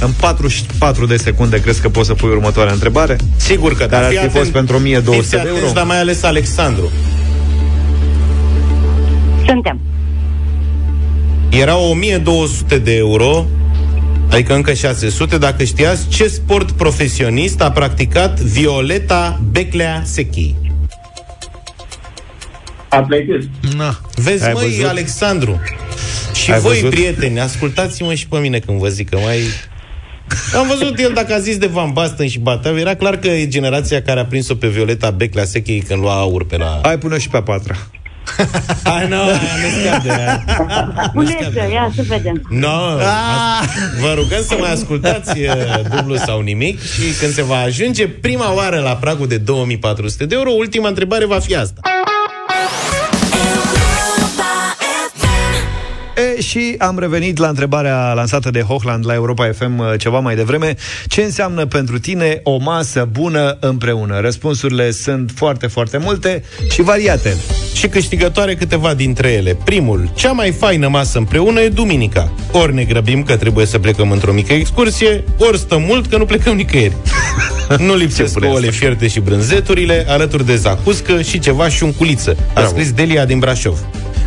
[0.00, 3.16] în 44 de secunde crezi că poți să pui următoarea întrebare?
[3.36, 3.96] Sigur că da.
[3.96, 5.52] Dar ar Fii fi atent- fost pentru 1200 fiți de euro?
[5.56, 6.90] atenți, Dar mai ales Alexandru.
[9.46, 9.80] Suntem.
[11.48, 13.46] Erau 1200 de euro,
[14.30, 20.54] adică încă 600, dacă știați ce sport profesionist a practicat Violeta Beclea Sechi.
[22.88, 23.50] Atletism.
[23.76, 24.00] Na.
[24.14, 24.84] Vezi, Ai măi, văzut?
[24.84, 25.60] Alexandru,
[26.34, 26.90] și Ai voi, văzut?
[26.90, 29.38] prieteni, ascultați-mă și pe mine când vă zic că mai...
[30.54, 33.48] Am văzut el dacă a zis de Van Basten și Batav, era clar că e
[33.48, 36.80] generația care a prins-o pe Violeta Beclea Sechi când lua aur pe la...
[36.82, 37.76] Hai până și pe a patra.
[38.84, 39.30] Hai, nu, aia
[39.62, 40.44] nu scade, aia.
[41.12, 42.42] Puneți-o, ia să vedem.
[42.48, 45.54] No, as- vă rugăm să mai ascultați uh,
[45.96, 50.34] dublu sau nimic și când se va ajunge prima oară la pragul de 2400 de
[50.34, 51.80] euro, ultima întrebare va fi asta.
[56.40, 60.74] Și am revenit la întrebarea lansată de Hochland la Europa FM uh, ceva mai devreme.
[61.06, 64.20] Ce înseamnă pentru tine o masă bună împreună?
[64.20, 67.36] Răspunsurile sunt foarte, foarte multe și variate.
[67.74, 69.56] Și câștigătoare câteva dintre ele.
[69.64, 72.32] Primul, cea mai faină masă împreună e duminica.
[72.52, 76.24] Ori ne grăbim că trebuie să plecăm într-o mică excursie, ori stăm mult că nu
[76.24, 76.96] plecăm nicăieri.
[77.86, 82.36] nu lipsesc pune ouăle fierte și brânzeturile, alături de zacuscă și ceva șunculiță.
[82.38, 82.68] A Bravo.
[82.68, 83.78] scris Delia din Brașov.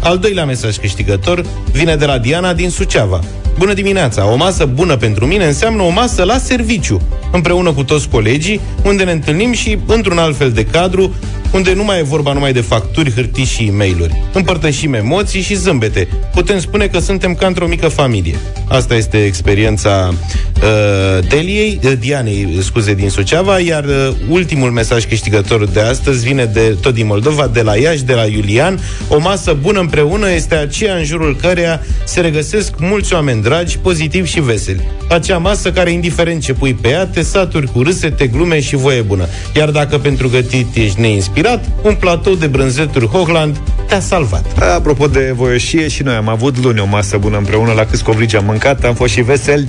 [0.04, 3.20] Al doilea mesaj câștigător vine de la Diana din Suceava.
[3.58, 4.32] Bună dimineața!
[4.32, 7.02] O masă bună pentru mine înseamnă o masă la serviciu,
[7.32, 11.16] împreună cu toți colegii, unde ne întâlnim și într-un alt fel de cadru,
[11.54, 15.56] unde nu mai e vorba numai de facturi, hârtii și e mail Împărtășim emoții și
[15.56, 16.08] zâmbete.
[16.34, 18.36] Putem spune că suntem ca într-o mică familie.
[18.68, 20.14] Asta este experiența
[20.56, 26.46] uh, Deliei, uh, Dianei, scuze, din Suceava, iar uh, ultimul mesaj câștigător de astăzi vine
[26.46, 28.80] de tot din Moldova, de la Iași, de la Iulian.
[29.08, 34.30] O masă bună împreună este aceea în jurul căreia se regăsesc mulți oameni dragi, pozitivi
[34.30, 34.88] și veseli.
[35.10, 39.02] Acea masă care, indiferent ce pui pe ea, te saturi cu râsete, glume și voie
[39.02, 39.28] bună.
[39.56, 41.43] Iar dacă pentru gătit ești neinspirat,
[41.82, 44.46] un platou de brânzeturi Hochland te-a salvat.
[44.76, 48.36] Apropo de voioșie, și noi am avut luni o masă bună împreună, la câți covrigi
[48.36, 49.68] am mâncat, am fost și veseli.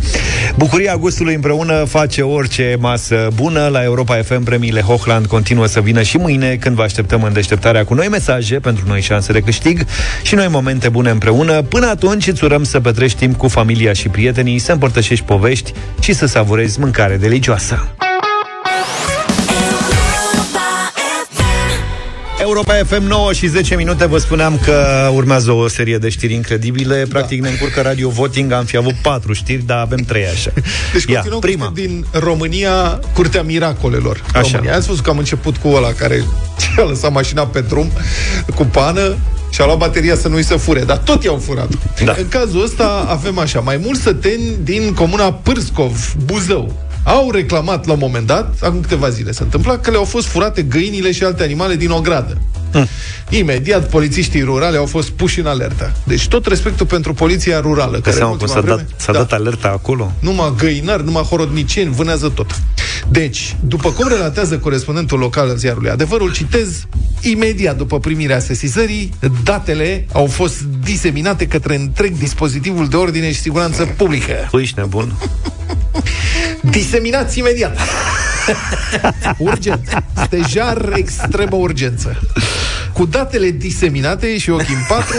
[0.56, 3.68] Bucuria gustului împreună face orice masă bună.
[3.68, 7.84] La Europa FM premiile Hochland continuă să vină și mâine, când vă așteptăm în deșteptarea
[7.84, 9.84] cu noi mesaje pentru noi șanse de câștig
[10.22, 11.62] și noi momente bune împreună.
[11.62, 16.12] Până atunci îți urăm să petrești timp cu familia și prietenii, să împărtășești povești și
[16.12, 17.94] să savurezi mâncare delicioasă.
[22.54, 27.06] Europa FM 9 și 10 minute Vă spuneam că urmează o serie de știri incredibile
[27.08, 30.50] Practic ne încurcă Radio Voting Am fi avut patru știri, dar avem trei așa
[30.92, 34.24] Deci Ia, continuăm prima cu din România, Curtea Miracolelor.
[34.34, 34.50] Așa.
[34.52, 34.76] România.
[34.76, 36.24] Ați văzut că am început cu ăla care
[36.82, 37.90] a lăsat mașina pe drum
[38.54, 39.16] cu pană
[39.50, 41.68] și a luat bateria să nu-i se fure, dar tot i-au furat.
[42.04, 42.14] Da.
[42.18, 46.72] În cazul ăsta avem așa, mai mulți săteni din comuna Pârscov, Buzău,
[47.04, 50.62] au reclamat la un moment dat, acum câteva zile se întâmpla, că le-au fost furate
[50.62, 52.40] găinile și alte animale din ogradă.
[52.72, 52.88] Hm.
[53.28, 55.92] Imediat, polițiștii rurale au fost puși în alertă.
[56.04, 57.92] Deci tot respectul pentru poliția rurală.
[57.94, 59.18] Că care în seama cum ultima s-a dat, vreme- s-a Da.
[59.18, 62.60] dat alerta acolo numai găinari, numai horodniceni, vânează tot.
[63.08, 66.86] Deci, după cum relatează corespondentul local al ziarului Adevărul, citez,
[67.20, 69.12] imediat după primirea sesizării,
[69.44, 74.32] datele au fost diseminate către întreg dispozitivul de ordine și siguranță publică.
[74.50, 75.12] Păi, ești nebun
[76.60, 77.78] Diseminați imediat!
[79.36, 80.02] Urgent!
[80.24, 82.20] Stejar extremă urgență.
[82.92, 85.16] Cu datele diseminate și ochii în patru,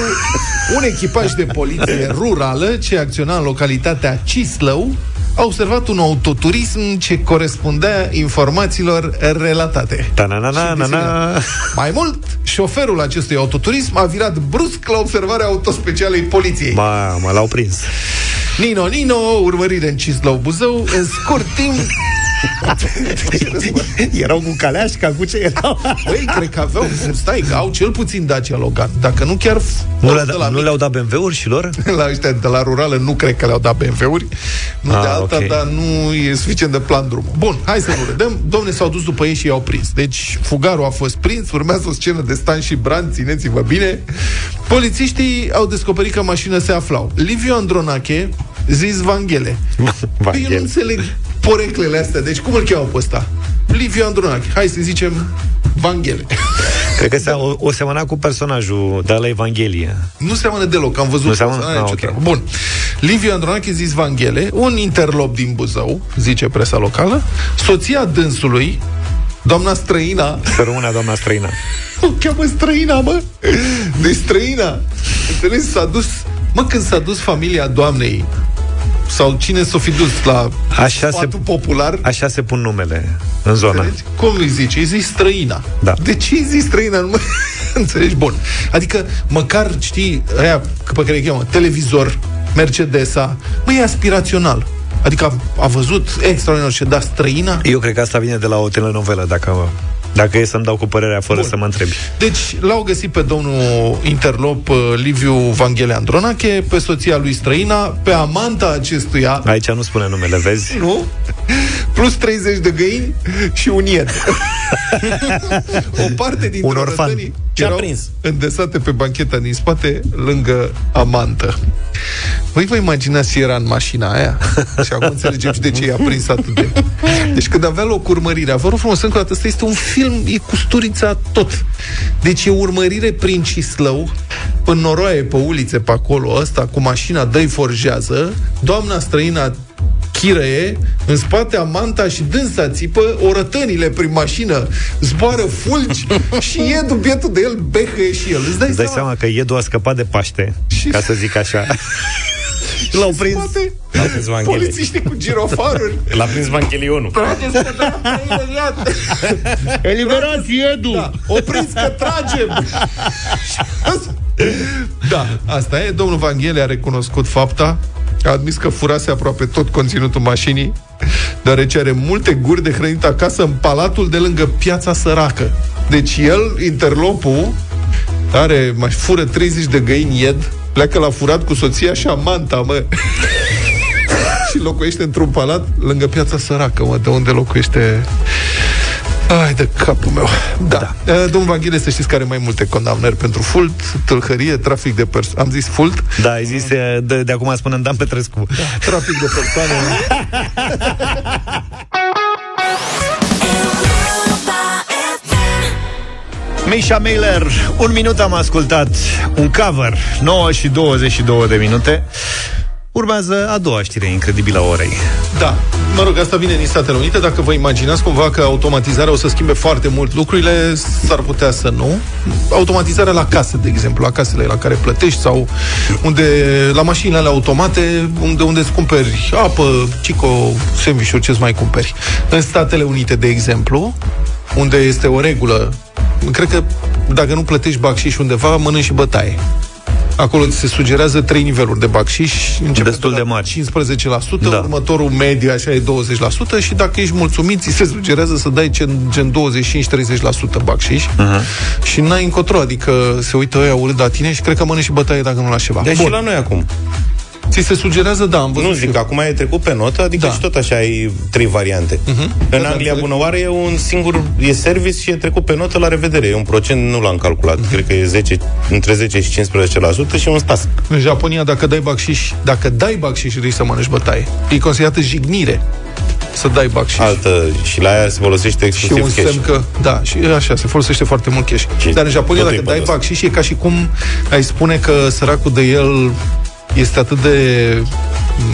[0.76, 4.96] un echipaj de poliție rurală ce acționa în localitatea Cislău
[5.36, 10.12] a observat un autoturism ce corespundea informațiilor relatate.
[10.14, 11.42] Ta-na-na-na-na-na.
[11.76, 16.74] Mai mult, șoferul acestui autoturism a virat brusc la observarea autospecialei poliției.
[16.74, 17.78] Mamă, l-au prins.
[18.58, 21.74] Nino, Nino, urmărire în Cislău, Buzău, în scurt timp...
[24.24, 25.82] Erau cu caleașca, cu ce erau?
[26.06, 28.90] Băi, cred că aveau, stai, că au cel puțin Dacia Logan.
[29.02, 29.62] Dacă nu chiar...
[30.00, 31.70] Nu, le, de la nu mic- le-au dat BMW-uri și lor?
[31.98, 34.26] la ăștia de la rurală nu cred că le-au dat BMW-uri,
[34.82, 35.48] nu Ah, de alta, ok.
[35.48, 37.32] dar nu e suficient de plan drumul.
[37.38, 38.40] Bun, hai să nu râdem.
[38.50, 39.92] Domne, s-au dus după ei și i-au prins.
[39.94, 44.00] Deci, fugarul a fost prins, urmează o scenă de stan și brand, țineți-vă bine.
[44.68, 47.12] Polițiștii au descoperit că mașină se aflau.
[47.16, 48.30] Liviu Andronache,
[48.70, 49.58] zis Vanghele.
[49.78, 50.58] Păi eu nu Vanghele.
[50.60, 51.00] înțeleg
[51.48, 52.22] poreclele astea.
[52.22, 53.28] Deci cum îl cheamă pe ăsta?
[53.68, 54.48] Liviu Andronache.
[54.54, 55.14] Hai să zicem
[55.76, 56.26] Vanghele.
[56.98, 59.96] Cred că se, o, o semăna cu personajul de la Evanghelie.
[60.18, 61.26] Nu seamănă deloc, am văzut.
[61.26, 61.62] Nu seamănă?
[61.62, 62.00] N-are Ah, nicio ok.
[62.00, 62.20] treabă.
[62.22, 62.42] Bun.
[63.00, 67.22] Liviu Andronache, zis Vanghele, un interlop din Buzău, zice presa locală,
[67.66, 68.80] soția dânsului,
[69.42, 71.50] doamna străina, Să rămână doamna străină.
[72.02, 73.22] o cheamă străina, mă!
[74.02, 74.80] Deci străina,
[75.34, 76.06] înțelegi, s-a dus,
[76.54, 78.26] mă, când s-a dus familia doamnei,
[79.08, 83.56] sau cine s-o fi dus la Așa se, sfatul popular, așa se pun numele în
[83.56, 83.82] zona.
[83.82, 84.04] Înțelegi?
[84.18, 84.76] Cum îi zici?
[84.76, 85.64] Îi zici străina.
[85.80, 85.94] Da.
[86.04, 87.00] De ce îi zici străina?
[87.00, 87.20] Nu mă...
[87.74, 88.16] Înțelegi?
[88.16, 88.34] Bun.
[88.72, 90.62] Adică, măcar, știi, aia
[90.94, 92.18] pe care îi cheamă, televizor,
[92.56, 94.66] Mercedesa, mă, e aspirațional.
[95.04, 97.60] Adică a, a văzut extraordinar ce da străina.
[97.64, 99.70] Eu cred că asta vine de la o telenovelă, dacă,
[100.16, 101.50] dacă e să-mi dau cu părerea fără Bun.
[101.50, 101.92] să mă întrebi.
[102.20, 108.12] Deci l-au găsit pe domnul interlop uh, Liviu Vanghele Andronache, pe soția lui străina, pe
[108.12, 110.78] amanta acestuia, Aici nu spune numele, vezi?
[110.78, 111.06] nu?
[111.94, 113.14] Plus 30 de găini
[113.54, 114.10] și un ied.
[116.06, 117.10] o parte dintre Un orfan.
[117.64, 118.10] Orătănii Ce-a erau prins?
[118.22, 121.60] îndesate pe bancheta din spate, lângă amantă.
[122.54, 124.38] Voi vă imaginați ce era în mașina aia?
[124.86, 126.70] și acum înțelegem și de ce i-a prins atât de...
[127.34, 130.22] Deci când avea loc urmărirea, vă rog frumos, încă o dată, ăsta este un film,
[130.26, 131.66] e cu sturița tot.
[132.22, 134.12] Deci e urmărire prin Cislău,
[134.66, 139.56] în noroaie pe ulițe pe acolo, ăsta cu mașina dă forjează, doamna străina
[140.26, 144.68] chirăie, în spate amanta și dânsa țipă, orătănile prin mașină
[145.02, 146.08] zboară fulgi
[146.50, 148.40] și e dubietul de el, behăie și el.
[148.50, 148.92] Îți dai, Îți dai seama?
[148.94, 151.66] seama că Iedu a scăpat de Paște, Și- ca să zic așa.
[153.00, 153.36] L-au În prins.
[153.36, 154.58] spate, L-a prins Vanghele.
[154.58, 155.94] polițiștii cu girofaruri.
[156.18, 157.12] L-a prins Vanchelionul.
[157.12, 158.92] Trageți pe dreapta, imediat!
[159.82, 160.92] Eliberați Iedu!
[160.94, 162.66] Da, opriți că tragem!
[165.10, 165.90] da, asta e.
[165.92, 167.78] Domnul Vanghele a recunoscut fapta,
[168.28, 170.74] a admis că furase aproape tot conținutul mașinii,
[171.44, 175.52] deoarece are multe guri de hrănit acasă în palatul de lângă piața săracă.
[175.90, 177.54] Deci el, interlopul,
[178.32, 182.84] are, mai fură 30 de găini ied, pleacă la furat cu soția și amanta, mă.
[184.52, 188.06] și locuiește într-un palat lângă piața săracă, mă, de unde locuiește
[189.30, 190.28] Ai de capul meu.
[190.68, 190.96] Da.
[191.06, 191.14] da.
[191.14, 193.72] Domnul Vanghile, să știți că are mai multe condamnări pentru fult,
[194.06, 195.42] tâlhărie, trafic de persoane.
[195.42, 196.04] Am zis fult?
[196.22, 198.46] Da, ai zis, de, de acum spunem Dan Petrescu.
[198.48, 198.64] Da.
[198.80, 199.74] Trafic de persoane.
[206.70, 208.96] Misha Mailer, un minut am ascultat
[209.36, 212.04] un cover, 9 și 22 de minute.
[212.96, 214.94] Urmează a doua știre incredibilă a orei.
[215.40, 215.56] Da,
[215.96, 217.20] mă rog, asta vine din Statele Unite.
[217.20, 220.76] Dacă vă imaginați cumva că automatizarea o să schimbe foarte mult lucrurile,
[221.08, 221.98] s-ar putea să nu.
[222.52, 225.48] Automatizarea la case, de exemplu, la casele la care plătești sau
[226.04, 226.24] unde,
[226.74, 230.28] la mașinile alea automate, unde, unde îți cumperi apă, cico,
[230.84, 231.94] sandwich ce-ți mai cumperi.
[232.30, 233.94] În Statele Unite, de exemplu,
[234.56, 235.74] unde este o regulă,
[236.32, 236.64] cred că
[237.14, 239.40] dacă nu plătești bacșiș undeva, mănânci și bătaie.
[240.16, 243.64] Acolo ți se sugerează trei niveluri de bacșiș, începând Destul de la mari.
[244.38, 244.50] 15%, Da.
[244.50, 244.58] da.
[244.58, 245.82] următorul mediu așa e
[246.60, 249.34] 20% și dacă ești mulțumit, ți se sugerează să dai gen, gen
[250.60, 251.84] 25-30% bacșiș uh-huh.
[251.84, 254.92] și n-ai încotro, adică se uită ăia urât la tine și cred că mănânci și
[254.92, 255.82] bătaie dacă nu lași ceva.
[255.84, 256.66] Deci și la noi acum.
[257.50, 259.02] Ți se sugerează, da, am văzut Nu și zic, eu.
[259.02, 260.32] acum e trecut pe notă, adică Da.
[260.34, 262.00] și tot așa ai trei variante.
[262.06, 262.14] Mhm.
[262.14, 262.50] Uh-huh.
[262.50, 263.00] Da, În da, Anglia, înțeleg.
[263.00, 266.28] bună oară, e un singur, e service și e trecut pe notă la revedere.
[266.28, 267.70] E un procent, nu l-am calculat, Mhm.
[267.72, 268.38] cred că e 10,
[268.70, 270.68] între 10 și 15% și un stas.
[270.88, 274.28] În Japonia, dacă dai bacșiș, dacă dai bacșiș, risci să mănânci bătaie.
[274.50, 275.62] E considerată jignire
[276.34, 277.00] să dai bacșiș.
[277.00, 279.28] Altă, și la aia se folosește și exclusiv un cash.
[279.34, 281.64] semn că, da, și așa, se folosește foarte mult cash.
[281.80, 282.90] Și Dar în Japonia, tot dacă e dai pădos.
[282.96, 283.74] bacșiș, e ca și cum
[284.32, 286.12] ai spune că săracul de el
[286.76, 287.82] este atât de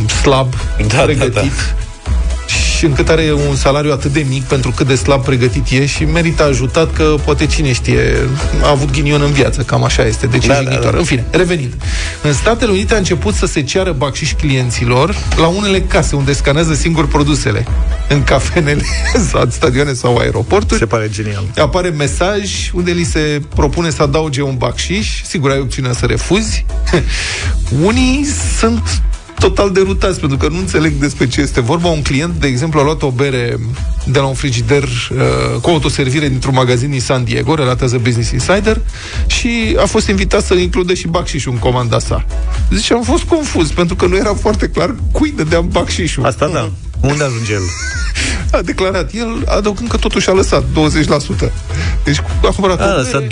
[0.01, 1.41] m, slab, Da, da, pregătit, da.
[2.81, 6.03] Bacșiș, încât are un salariu atât de mic pentru cât de slab pregătit e și
[6.03, 8.17] merită ajutat că poate cine știe
[8.61, 10.97] a avut ghinion în viață, cam așa este, deci Da, da, da, da.
[10.97, 11.73] În fine, revenind.
[12.21, 16.73] În Statele Unite a început să se ceară bacșiș clienților la unele case unde scanează
[16.73, 17.65] singur produsele.
[18.09, 18.83] În cafenele
[19.29, 20.79] sau în stadioane sau aeroporturi.
[20.79, 21.43] Se pare genial.
[21.57, 25.23] Apare mesaj unde li se propune să adauge un bacșiș.
[25.23, 26.65] Sigur, ai opțiunea să refuzi.
[27.89, 28.27] Unii
[28.59, 29.01] sunt
[29.41, 31.87] total derutați pentru că nu înțeleg despre ce este vorba.
[31.87, 33.57] Un client, de exemplu, a luat o bere
[34.05, 38.81] de la un frigider uh, cu autoservire dintr-un magazin din San Diego, relatează Business Insider,
[39.27, 42.25] și a fost invitat să includă și bacșișul în comanda sa.
[42.71, 46.25] Zice, am fost confuz, pentru că nu era foarte clar cui dădeam bacșișul.
[46.25, 46.71] Asta da.
[47.01, 47.61] Unde ajunge el?
[48.51, 50.65] A declarat el, adăugând că totuși a lăsat 20%.
[52.03, 53.23] Deci a cumpărat A o bere, lăsat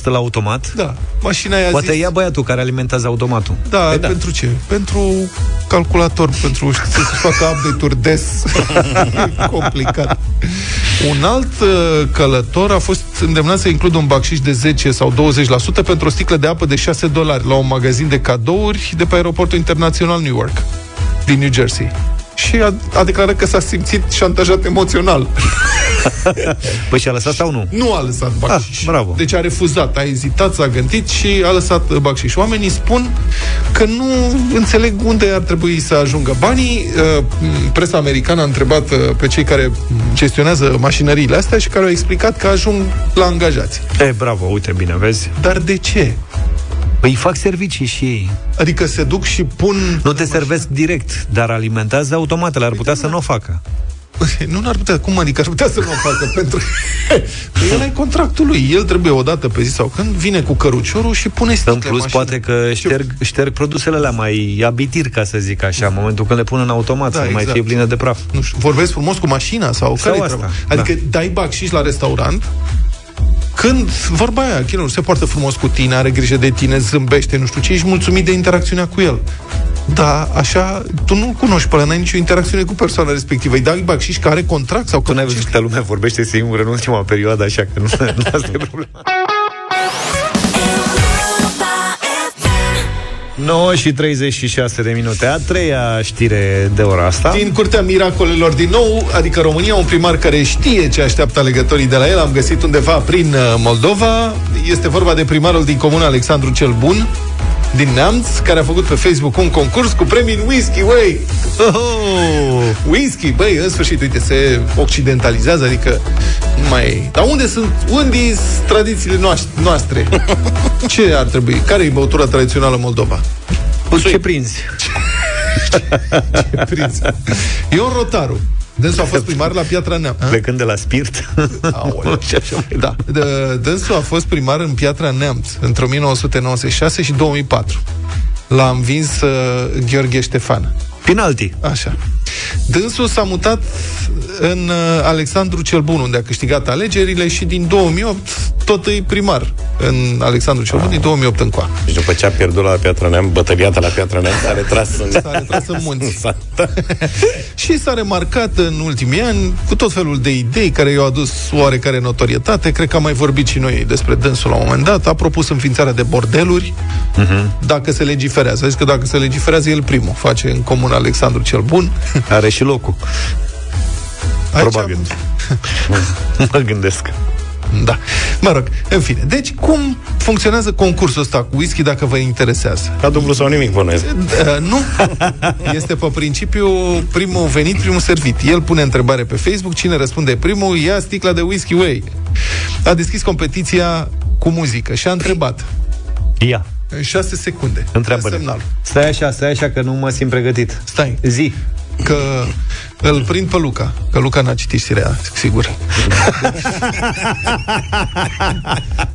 [0.00, 0.72] 20% la automat?
[0.74, 0.94] Da.
[1.20, 2.00] Mașina i-a Poate zis...
[2.00, 3.54] ia băiatul care alimentează automatul.
[3.68, 4.48] Da, Păi da, pentru ce?
[4.66, 5.30] Pentru
[5.68, 8.22] calculator, pentru știi, să facă update-uri des.
[9.50, 10.18] Complicat.
[11.10, 15.12] Un alt uh, călător a fost îndemnat să includă un bacșiș de 10 sau
[15.80, 19.04] 20% pentru o sticlă de apă de 6 dolari la un magazin de cadouri de
[19.04, 20.62] pe aeroportul internațional New York,
[21.24, 21.90] din New Jersey.
[22.34, 25.28] Și a, a declarat că s-a simțit șantajat emoțional.
[26.90, 27.66] Păi și-a lăsat sau nu?
[27.70, 28.78] Nu a lăsat bacșiș.
[28.78, 29.14] Ah, bravo.
[29.16, 32.36] Deci a refuzat, a ezitat, s-a gândit și a lăsat uh, bacșiș.
[32.36, 33.10] Oamenii spun
[33.72, 34.04] că nu
[34.54, 36.84] înțeleg unde ar trebui să ajungă banii.
[37.18, 37.24] Uh,
[37.72, 39.70] Presa americană a întrebat uh, pe cei care
[40.14, 42.82] gestionează mașinăriile astea și care au explicat că ajung
[43.14, 43.80] la angajați.
[44.00, 45.30] E, bravo, uite bine, vezi?
[45.40, 46.12] Dar de ce?
[47.04, 48.30] Păi fac servicii și ei.
[48.58, 50.00] Adică se duc și pun...
[50.04, 52.64] Nu te servesc direct, dar alimentează automatele.
[52.64, 53.62] Ar putea să nu o facă.
[54.48, 56.30] Nu n-ar putea, cum adică ar putea să nu o facă?
[56.40, 57.14] Pentru că
[57.74, 58.68] el ai contractul lui.
[58.72, 61.78] El trebuie o dată pe zi sau când vine cu căruciorul și pune sticle În
[61.78, 62.10] plus, mașină.
[62.22, 66.38] poate că șterg, șterg produsele alea mai abitir, ca să zic așa, în momentul când
[66.38, 67.58] le pun în automat, Da, să nu mai exact.
[67.58, 68.18] fie pline de praf.
[68.32, 70.52] nu știu, vorbesc frumos cu mașina sau, Sau care asta, treaba?
[70.68, 70.74] da.
[70.80, 72.42] Adică dai bacșiș la restaurant
[73.54, 77.46] când, vorba aia, chinul se poartă frumos cu tine, are grijă de tine, zâmbește, nu
[77.46, 79.18] știu ce, ești mulțumit de interacțiunea cu el.
[79.94, 83.54] Da, așa, tu nu cunoști pe ăla, n-ai nicio interacțiune cu persoana respectivă.
[83.54, 86.68] Îi dai bacșiș care are contract sau Tu n-ai văzut câtă lume vorbește singură în
[86.68, 87.86] ultima perioadă, așa că nu,
[88.16, 89.02] nu asta e problema.
[93.34, 95.26] 9 și 36 de minute.
[95.26, 97.32] A treia știre de ora asta.
[97.36, 101.96] Din curtea miracolelor din nou, adică România, un primar care știe ce așteaptă alegătorii de
[101.96, 104.34] la el, am găsit undeva prin uh, Moldova.
[104.70, 107.06] Este vorba de primarul din comună Alexandru cel Bun,
[107.76, 111.20] din Neamț, care a făcut pe Facebook un concurs cu premii în whisky, wey!
[111.58, 116.00] Oh, whisky, băi, în sfârșit, uite, se occidentalizează, adică
[116.62, 117.08] nu mai...
[117.12, 120.08] Dar unde sunt, unde sunt tradițiile noaș- noastre?
[120.86, 121.62] Ce ar trebui?
[121.66, 123.20] Care e băutura tradițională în Moldova?
[124.02, 124.56] Ce prinzi?
[126.70, 126.98] Prins.
[127.70, 128.40] Ion Rotaru.
[128.74, 130.18] Dânsul a fost primar la Piatra Neamț.
[130.28, 131.28] Plecând de la spirit.
[131.72, 132.18] Aoleu.
[132.28, 132.96] și așa mai Da.
[133.12, 137.82] D- Dânsul a fost primar în Piatra Neamț între 1996 și 2004.
[138.48, 139.30] L-a învins uh,
[139.90, 140.74] Gheorghe Ștefan.
[141.04, 141.52] Penalti.
[141.60, 141.96] Așa.
[142.66, 143.62] Dânsul s-a mutat
[144.40, 148.16] în uh, Alexandru cel Bun, unde a câștigat alegerile și din 2008
[148.64, 151.70] tot e primar în Alexandru cel Bun, din 2008 încoa.
[151.84, 155.10] Deci după ce a pierdut la Piatra Neamț, bătăliata la Piatra Neamț, s-a retras în...
[155.10, 156.16] S-a retras în munți.
[156.22, 156.36] S-a-
[157.54, 162.00] și s-a remarcat în ultimii ani cu tot felul de idei care i-au adus oarecare
[162.00, 162.70] notorietate.
[162.70, 165.06] Cred că am mai vorbit și noi despre dânsul la un moment dat.
[165.06, 166.74] A propus înființarea de bordeluri
[167.66, 168.68] dacă se legiferează.
[168.68, 171.90] Zic că dacă se legiferează, el primul face în comun Alexandru cel Bun.
[172.28, 172.94] Are și locul.
[174.52, 174.96] Aici Probabil.
[175.90, 175.98] am-
[176.52, 177.10] Mă gândesc.
[177.84, 177.98] Da.
[178.40, 179.22] Mă rog, în fine.
[179.26, 182.96] Deci, cum funcționează concursul ăsta cu whisky, dacă vă interesează?
[183.00, 184.04] Ca dublu sau nimic, bănuiesc.
[184.04, 184.78] Uh, nu.
[185.72, 186.68] Este pe principiu
[187.12, 188.36] primul venit, primul servit.
[188.46, 192.02] El pune întrebare pe Facebook, cine răspunde primul, ia sticla de whisky way.
[192.84, 194.08] A deschis competiția
[194.38, 195.64] cu muzică și a întrebat
[196.38, 196.66] Ia.
[196.88, 197.84] în 6 secunde.
[197.92, 198.28] Întreabă.
[198.28, 198.60] Dă semnal.
[198.82, 200.80] Stai așa, stai așa, că nu mă simt pregătit.
[200.84, 201.18] Stai.
[201.22, 201.52] Zi.
[202.02, 202.44] Că
[203.00, 203.92] îl prind pe Luca.
[204.10, 205.70] Că Luca n-a citit știrea, sigur.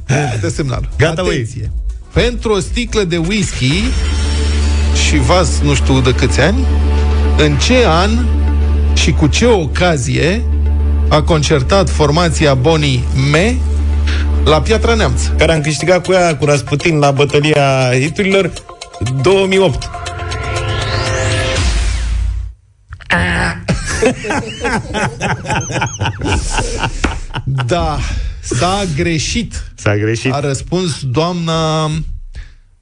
[0.42, 0.90] Dă semnal.
[0.98, 1.34] Gata, băi.
[1.34, 1.72] Atenție.
[2.14, 3.84] Pentru o sticlă de whisky
[5.08, 6.66] și vas nu știu de câți ani,
[7.38, 8.26] în ce an
[8.94, 10.42] și cu ce ocazie
[11.10, 13.00] a concertat formația Bonnie
[13.32, 13.56] Me
[14.44, 15.22] la Piatra Neamț?
[15.38, 18.52] Care am câștigat cu ea, cu Rasputin, la bătălia hiturilor
[19.22, 19.90] 2008.
[27.66, 28.00] Da,
[28.42, 29.72] s-a greșit.
[29.76, 30.32] S-a greșit.
[30.32, 31.92] A răspuns doamna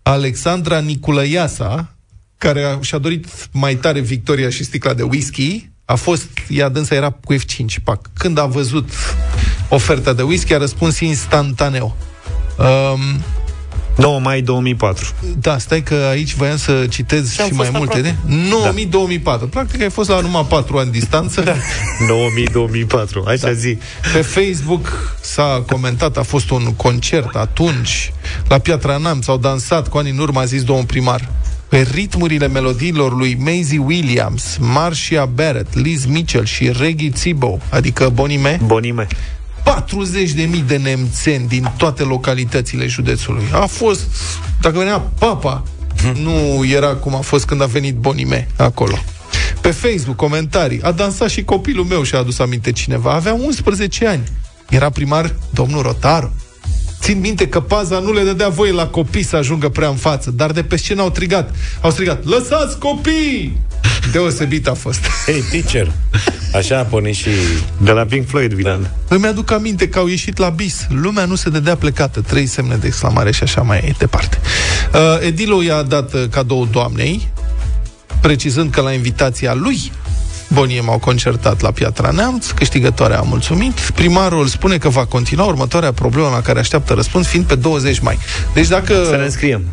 [0.03, 1.95] Alexandra Niculăiasa,
[2.37, 6.95] care a- și-a dorit mai tare victoria și sticla de whisky, A fost, ea dânsa
[6.95, 8.09] era cu F5, pac.
[8.13, 8.89] Când a văzut
[9.69, 11.97] oferta de whisky, a răspuns instantaneu.
[12.57, 12.99] Um,
[13.97, 15.07] 9 mai 2004.
[15.39, 17.97] da, stai că aici voiam să citez și, am și fost mai multe.
[17.97, 18.85] aproape.
[19.43, 19.47] De?
[19.47, 19.49] 9000-2004.
[19.49, 21.43] Practic ai fost la numai 4 ani distanță.
[21.43, 23.23] 2000-2004.
[23.25, 23.77] Hai să zi.
[24.13, 28.11] Pe Facebook s-a comentat, a fost un concert atunci,
[28.47, 31.29] la Piatra Neamț, au dansat cu ani în urmă, a zis domnul primar.
[31.69, 38.59] Pe ritmurile melodiilor lui Maisie Williams, Marcia Barrett, Liz Mitchell și Reggie Thibault, adică Bonime,
[38.65, 39.07] Bonime.
[39.67, 43.43] 40.000 de nemțeni din toate localitățile județului.
[43.51, 44.01] A fost,
[44.61, 45.63] dacă venea papa,
[46.13, 48.97] nu era cum a fost când a venit Bonime acolo.
[49.61, 50.81] Pe Facebook, comentarii.
[50.81, 53.13] A dansat și copilul meu și a adus aminte cineva.
[53.13, 54.23] Avea 11 ani.
[54.69, 56.33] Era primar domnul Rotaru.
[56.99, 60.31] Țin minte că paza nu le dădea voie la copii să ajungă prea în față,
[60.31, 61.55] dar de pe scenă au strigat.
[61.81, 63.57] Au strigat, lăsați copii!
[64.11, 64.99] Deosebit a fost.
[65.25, 65.91] Hey, teacher!
[66.53, 67.29] Așa a pornit și...
[67.77, 68.91] De la Pink Floyd, Vilan.
[69.07, 70.87] Îmi aduc aminte că au ieșit la bis.
[70.89, 72.21] Lumea nu se dădea plecată.
[72.21, 74.39] Trei semne de exclamare și așa mai departe.
[74.93, 77.27] Uh, Edilo i-a dat uh, cadou doamnei,
[78.21, 79.91] precizând că la invitația lui
[80.47, 83.79] Bonie m-au concertat la Piatra Neamț, câștigătoarea a mulțumit.
[83.79, 88.17] Primarul spune că va continua următoarea problemă la care așteaptă răspuns, fiind pe 20 mai.
[88.53, 89.03] Deci dacă...
[89.09, 89.63] Să ne înscriem.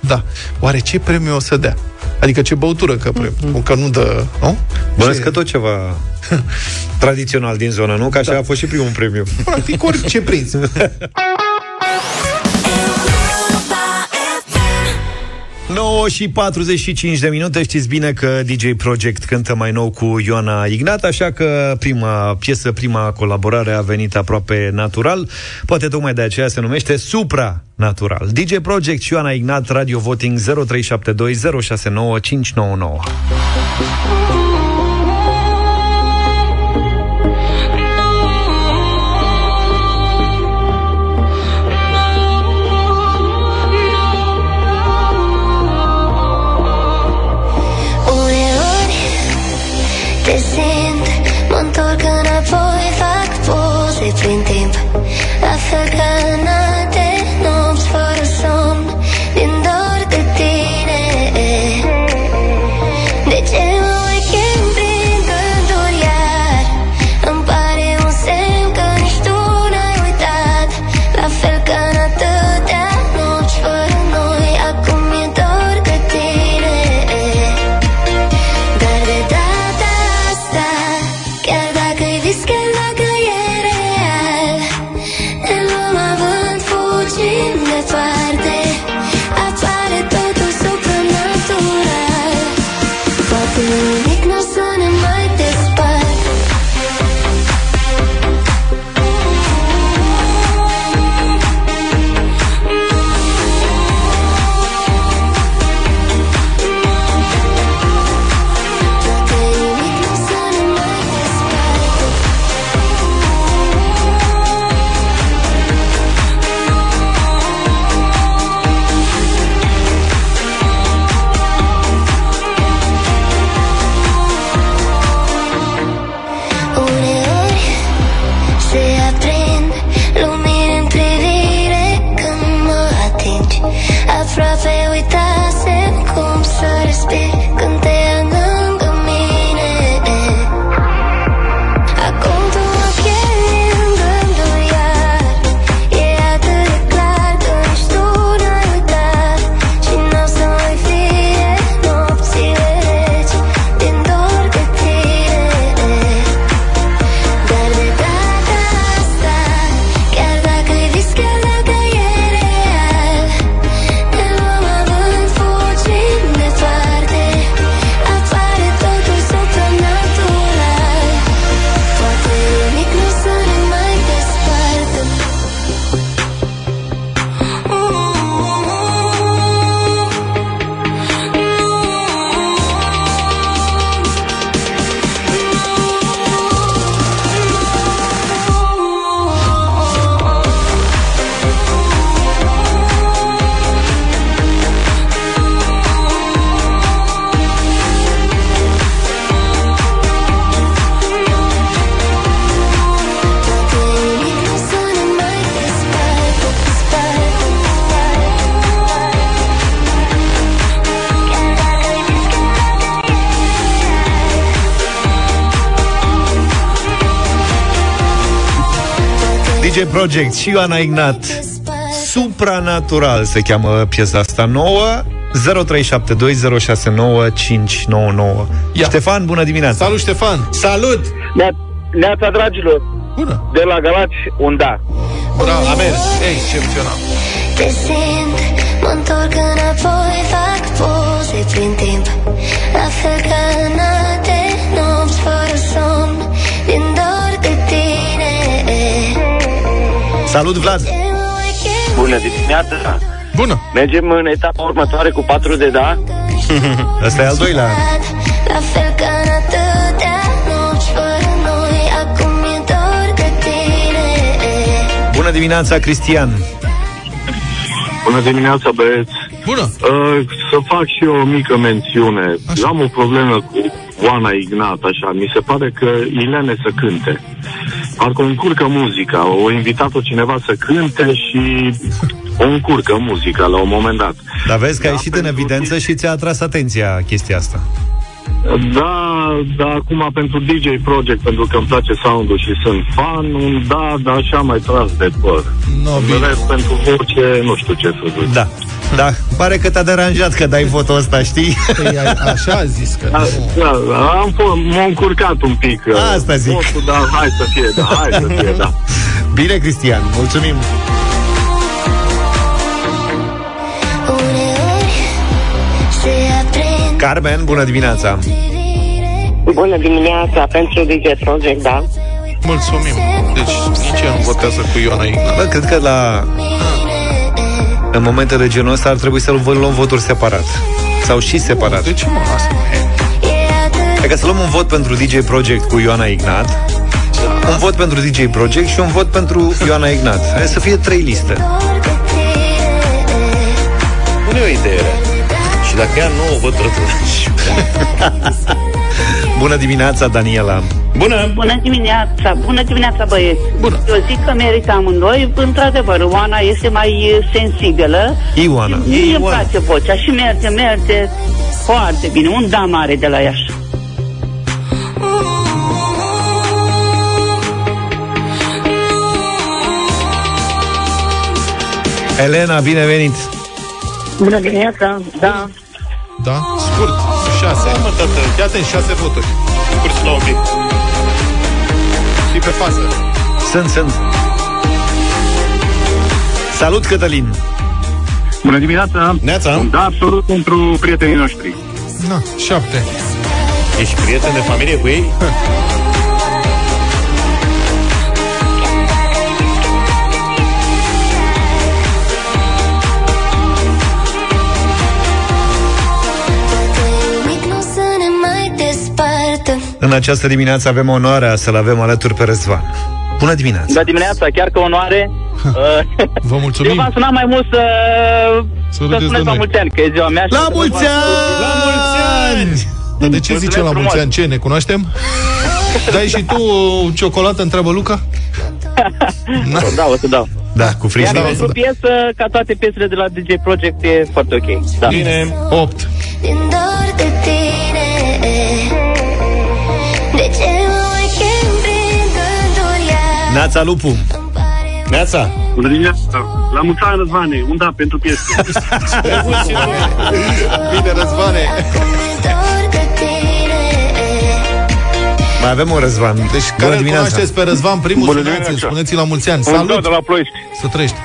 [0.00, 0.24] Da.
[0.60, 1.76] Oare ce premiu o să dea?
[2.20, 3.58] Adică ce băutură că premiu?
[3.64, 4.24] Că nu dă...
[4.40, 4.58] Nu?
[4.98, 5.96] Bănesc Ce- că tot ceva
[7.00, 8.08] tradițional din zonă, nu?
[8.08, 9.22] Că așa a fost și primul premiu.
[9.44, 10.52] Practic orice prins.
[15.74, 17.62] 9 și 45 de minute.
[17.62, 22.72] Știți bine că DJ Project cântă mai nou cu Ioana Ignat Așa că prima piesă,
[22.72, 25.28] prima colaborare a venit aproape natural.
[25.66, 31.34] Poate tocmai de aceea se numește Supra-Natural DJ Project și Ioana Ignat Radio Voting 0372
[219.84, 221.24] DJ Project și Ioana Ignat.
[222.04, 225.02] Supranatural se cheamă piesa asta nouă.
[225.34, 225.38] 0372069599.
[228.72, 228.84] Ia.
[228.84, 229.84] Ștefan, bună dimineața!
[229.84, 230.48] Salut, Ștefan!
[230.50, 231.00] Salut!
[231.92, 232.82] Neața, dragilor!
[233.16, 233.50] Bună!
[233.52, 234.80] De la Galați, un da.
[235.36, 235.66] Bravo!
[235.68, 235.98] A mers!
[236.32, 236.96] Excepțional!
[237.56, 238.38] Te simt,
[238.82, 242.06] mă întorc înapoi, fac poze prin timp
[242.72, 243.78] La fel ca în
[250.34, 250.80] Salut, Vlad!
[251.96, 252.98] Bună dimineața!
[253.36, 253.60] Bună!
[253.74, 255.98] Mergem în etapa următoare cu 4 de da?
[257.06, 257.68] Ăsta e al doilea.
[258.48, 264.06] La fel ca în atâtea nopți fără noi Acum mi-e dor de tine
[265.16, 266.30] Bună dimineața, Cristian!
[268.04, 269.12] Bună dimineața, băieți!
[269.44, 269.62] Bună!
[269.62, 272.34] Uh, să fac și eu o mică mențiune.
[272.50, 272.66] Așa.
[272.66, 273.72] Am o problemă cu
[274.06, 275.12] Oana Ignat, așa.
[275.12, 277.20] Mi se pare că Ilene să cânte.
[277.96, 279.28] Parcă o încurcă muzica.
[279.44, 281.74] O invitat-o cineva să cânte și
[282.38, 284.14] o încurcă muzica la un moment dat.
[284.46, 287.60] Dar vezi că a ieșit în evidență și ți-a atras atenția chestia asta.
[288.72, 289.24] Da,
[289.56, 293.94] da, acum pentru DJ Project, pentru că îmi place sound-ul și sunt fan, un da,
[294.02, 295.44] dar așa mai tras de păr.
[295.84, 298.32] No, În rest, pentru voce, nu știu ce să zic.
[298.32, 298.48] Da.
[298.96, 301.56] Da, pare că te-a deranjat că dai votul ăsta, știi?
[301.76, 303.08] Păi, a- așa a zis că...
[303.12, 303.22] Da,
[303.88, 305.82] da, am fost, m-am încurcat un pic.
[305.88, 306.52] uh, Asta zic.
[306.52, 308.72] Votul, dar hai să fie, da, hai să fie, da.
[309.34, 310.54] Bine, Cristian, mulțumim!
[314.08, 314.92] Uneori
[316.02, 316.10] se
[316.46, 318.18] aprind Carmen, bună dimineața!
[319.44, 321.84] Bună dimineața pentru DJ Project, da?
[322.46, 322.94] Mulțumim!
[323.34, 323.54] Deci
[323.90, 325.36] nici ea nu votează cu Ioana Ignat.
[325.36, 326.24] Bă, cred că la...
[327.94, 330.44] În momente de genul ăsta ar trebui să luăm voturi separat.
[331.04, 331.84] Sau și separat.
[331.84, 332.46] De ce mă lasă?
[333.98, 336.70] Adică să luăm un vot pentru DJ Project cu Ioana Ignat,
[337.50, 340.32] un vot pentru DJ Project și un vot pentru Ioana Ignat.
[340.32, 341.36] Hai să fie trei liste.
[344.30, 344.98] Nu e o idee rea.
[345.68, 347.30] Și dacă ea nu o văd răturași.
[349.38, 350.62] Bună dimineața, Daniela!
[350.96, 351.30] Bună!
[351.34, 353.40] Bună dimineața, bună dimineața băieți.
[353.60, 353.78] Bună.
[353.88, 355.32] Eu zic că merită amândoi.
[355.34, 358.16] Într-adevăr, Oana este mai eh, sensibilă.
[358.34, 358.76] Ioana.
[358.86, 361.08] Mie îmi place vocea și merge, merge
[361.64, 362.28] foarte bine.
[362.28, 363.52] Un da mare de la Iași.
[372.24, 373.14] Elena, bine venit!
[374.18, 375.48] Bună dimineața, da.
[376.24, 376.46] Da?
[376.58, 377.13] Scurt.
[377.44, 377.70] Șase.
[377.72, 378.20] Da, mă, tată.
[378.34, 379.26] Fii atent, șase voturi.
[379.76, 380.36] Scurt la un pic.
[382.32, 382.80] Și pe fază.
[383.50, 383.92] Sunt, sunt.
[386.56, 387.34] Salut, Cătălin!
[388.44, 389.16] Bună dimineața!
[389.20, 389.66] Neața!
[389.70, 391.54] Da, absolut pentru prietenii noștri.
[392.08, 392.82] Na, șapte.
[393.80, 395.04] Ești prieten de familie cu ei?
[409.84, 412.62] În această dimineață avem onoarea să-l avem alături pe Răzvan.
[413.18, 413.64] Bună dimineața!
[413.68, 415.10] Bună dimineața, chiar că onoare.
[415.44, 415.52] Uh,
[416.22, 416.74] Vă Eu mulțumim.
[416.76, 417.60] v-am sunat mai mult să,
[418.70, 419.36] Să să râdeți de spuneți la noi.
[419.36, 420.24] mulți ani, că e ziua mea.
[420.26, 421.40] și La să vă mulți fac- ani!
[421.44, 421.96] La mulți
[422.30, 422.52] ani!
[423.00, 423.94] Dar de ce Mulțumesc zice la mulți frumos.
[424.02, 424.10] ani?
[424.10, 424.80] Ce, ne cunoaștem?
[425.92, 426.42] Dai și tu
[426.86, 428.00] o ciocolată, întreabă Luca?
[429.56, 430.28] O să dau, o să dau.
[430.52, 431.22] Da, cu Iar frigider.
[431.22, 434.48] pentru piesă, ca toate piesele de la DJ Project, e foarte ok.
[434.78, 434.86] Da.
[434.86, 435.34] Bine.
[435.50, 435.88] 8.
[436.20, 437.63] Din dor de tine
[443.34, 443.96] Neața Lupu!
[444.90, 445.30] Neața!
[445.54, 446.18] Bună dimineața!
[446.54, 448.20] La mulți ani, Răzvane, un da pentru piesă.
[450.70, 451.42] Bine, Răzvane.
[451.98, 453.60] Mi-e dor de tine
[455.40, 456.14] Mai avem un Răzvan.
[456.16, 457.04] Deci, Bună care îl dimineața!
[457.06, 458.66] cunoașteți pe Răzvan, primul Bună sunați dimineața.
[458.66, 459.42] spuneți-i la mulți ani.
[459.46, 459.82] Un da Salut!
[459.82, 460.34] de la Ploiești.
[460.60, 460.96] Să trăiești.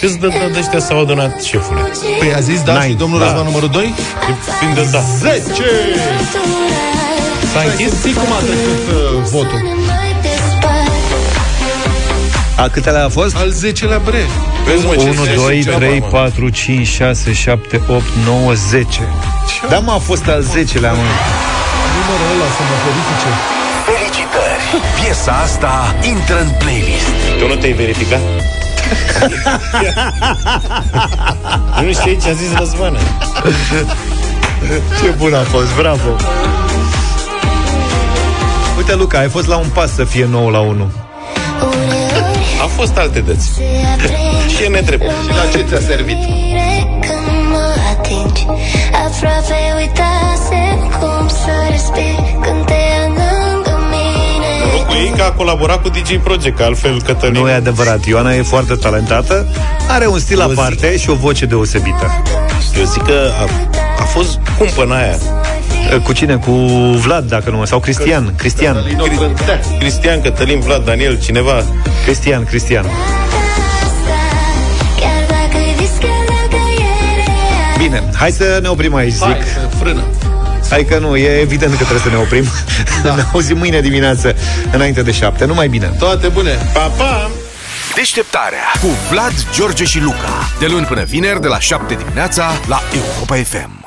[0.00, 1.80] Câți de, de, de ăștia s-au adunat, șefule?
[2.18, 2.86] Păi a zis da Nine.
[2.88, 3.24] și domnul Da.
[3.24, 3.94] Răzvan numărul 2?
[4.58, 5.00] Fiind de da.
[5.18, 5.42] 10!
[7.52, 7.98] S-a închis?
[7.98, 9.60] Știi cum a trecut uh, votul?
[12.62, 13.36] Ne mai despartă A câtelea a fost?
[13.36, 14.22] Al 10-lea bre.
[14.66, 16.06] Vezi, mă, ce 1, se 2, zice, 3, mă.
[16.06, 18.86] 4, 5, 6, 7, 8, 9, 10
[19.68, 21.04] Da, mă, a fost al 10-lea, mă
[21.96, 23.30] Numărul ăla să mă verifice.
[23.88, 24.64] Felicitări!
[24.98, 27.12] Piesa asta intră în playlist.
[27.38, 28.20] Tu nu te-ai verificat?
[31.86, 32.98] nu știi ce a zis Răzvană.
[35.02, 36.16] Ce bun a fost, bravo
[38.76, 40.90] Uite, Luca, ai fost la un pas să fie 9 la 1
[42.62, 43.46] A fost alte dăți.
[43.56, 45.02] Se aprind Și e nedrept.
[45.02, 46.16] Și la ce ți-a servit?
[47.06, 48.46] Când mă atingi
[49.06, 55.22] Aproape uitasem cum să respir Când te am lângă mine Noroc cu ei că că
[55.22, 57.42] a colaborat cu DJ Project, că altfel Cătălin...
[57.42, 58.04] Nu e adevărat.
[58.04, 59.46] Ioana e foarte talentată,
[59.88, 62.22] are un stil Eu zic- aparte și o voce deosebită.
[62.78, 63.48] Eu zic că a,
[64.02, 65.18] a fost cumpăna aia.
[66.02, 66.36] Cu cine?
[66.36, 66.50] Cu
[67.04, 67.66] Vlad, dacă nu mă...
[67.66, 68.34] Sau Cristian.
[68.36, 68.76] Cristian.
[69.78, 71.64] Cristian, Cătălin, Vlad, Daniel, cineva.
[72.04, 72.86] Cristian, Cristian.
[77.78, 79.22] Bine, hai să ne oprim aici, zic.
[79.22, 79.38] Hai,
[79.78, 80.02] frână.
[80.70, 82.44] Hai că nu, e evident că trebuie să ne oprim.
[83.02, 83.14] Da.
[83.16, 84.34] ne auzim mâine dimineață,
[84.72, 85.44] înainte de șapte.
[85.44, 85.86] Numai bine.
[85.98, 86.58] Toate bune!
[86.72, 87.30] Pa, pa!
[87.94, 90.48] Deșteptarea cu Vlad, George și Luca.
[90.58, 93.81] De luni până vineri, de la 7 dimineața, la Europa FM.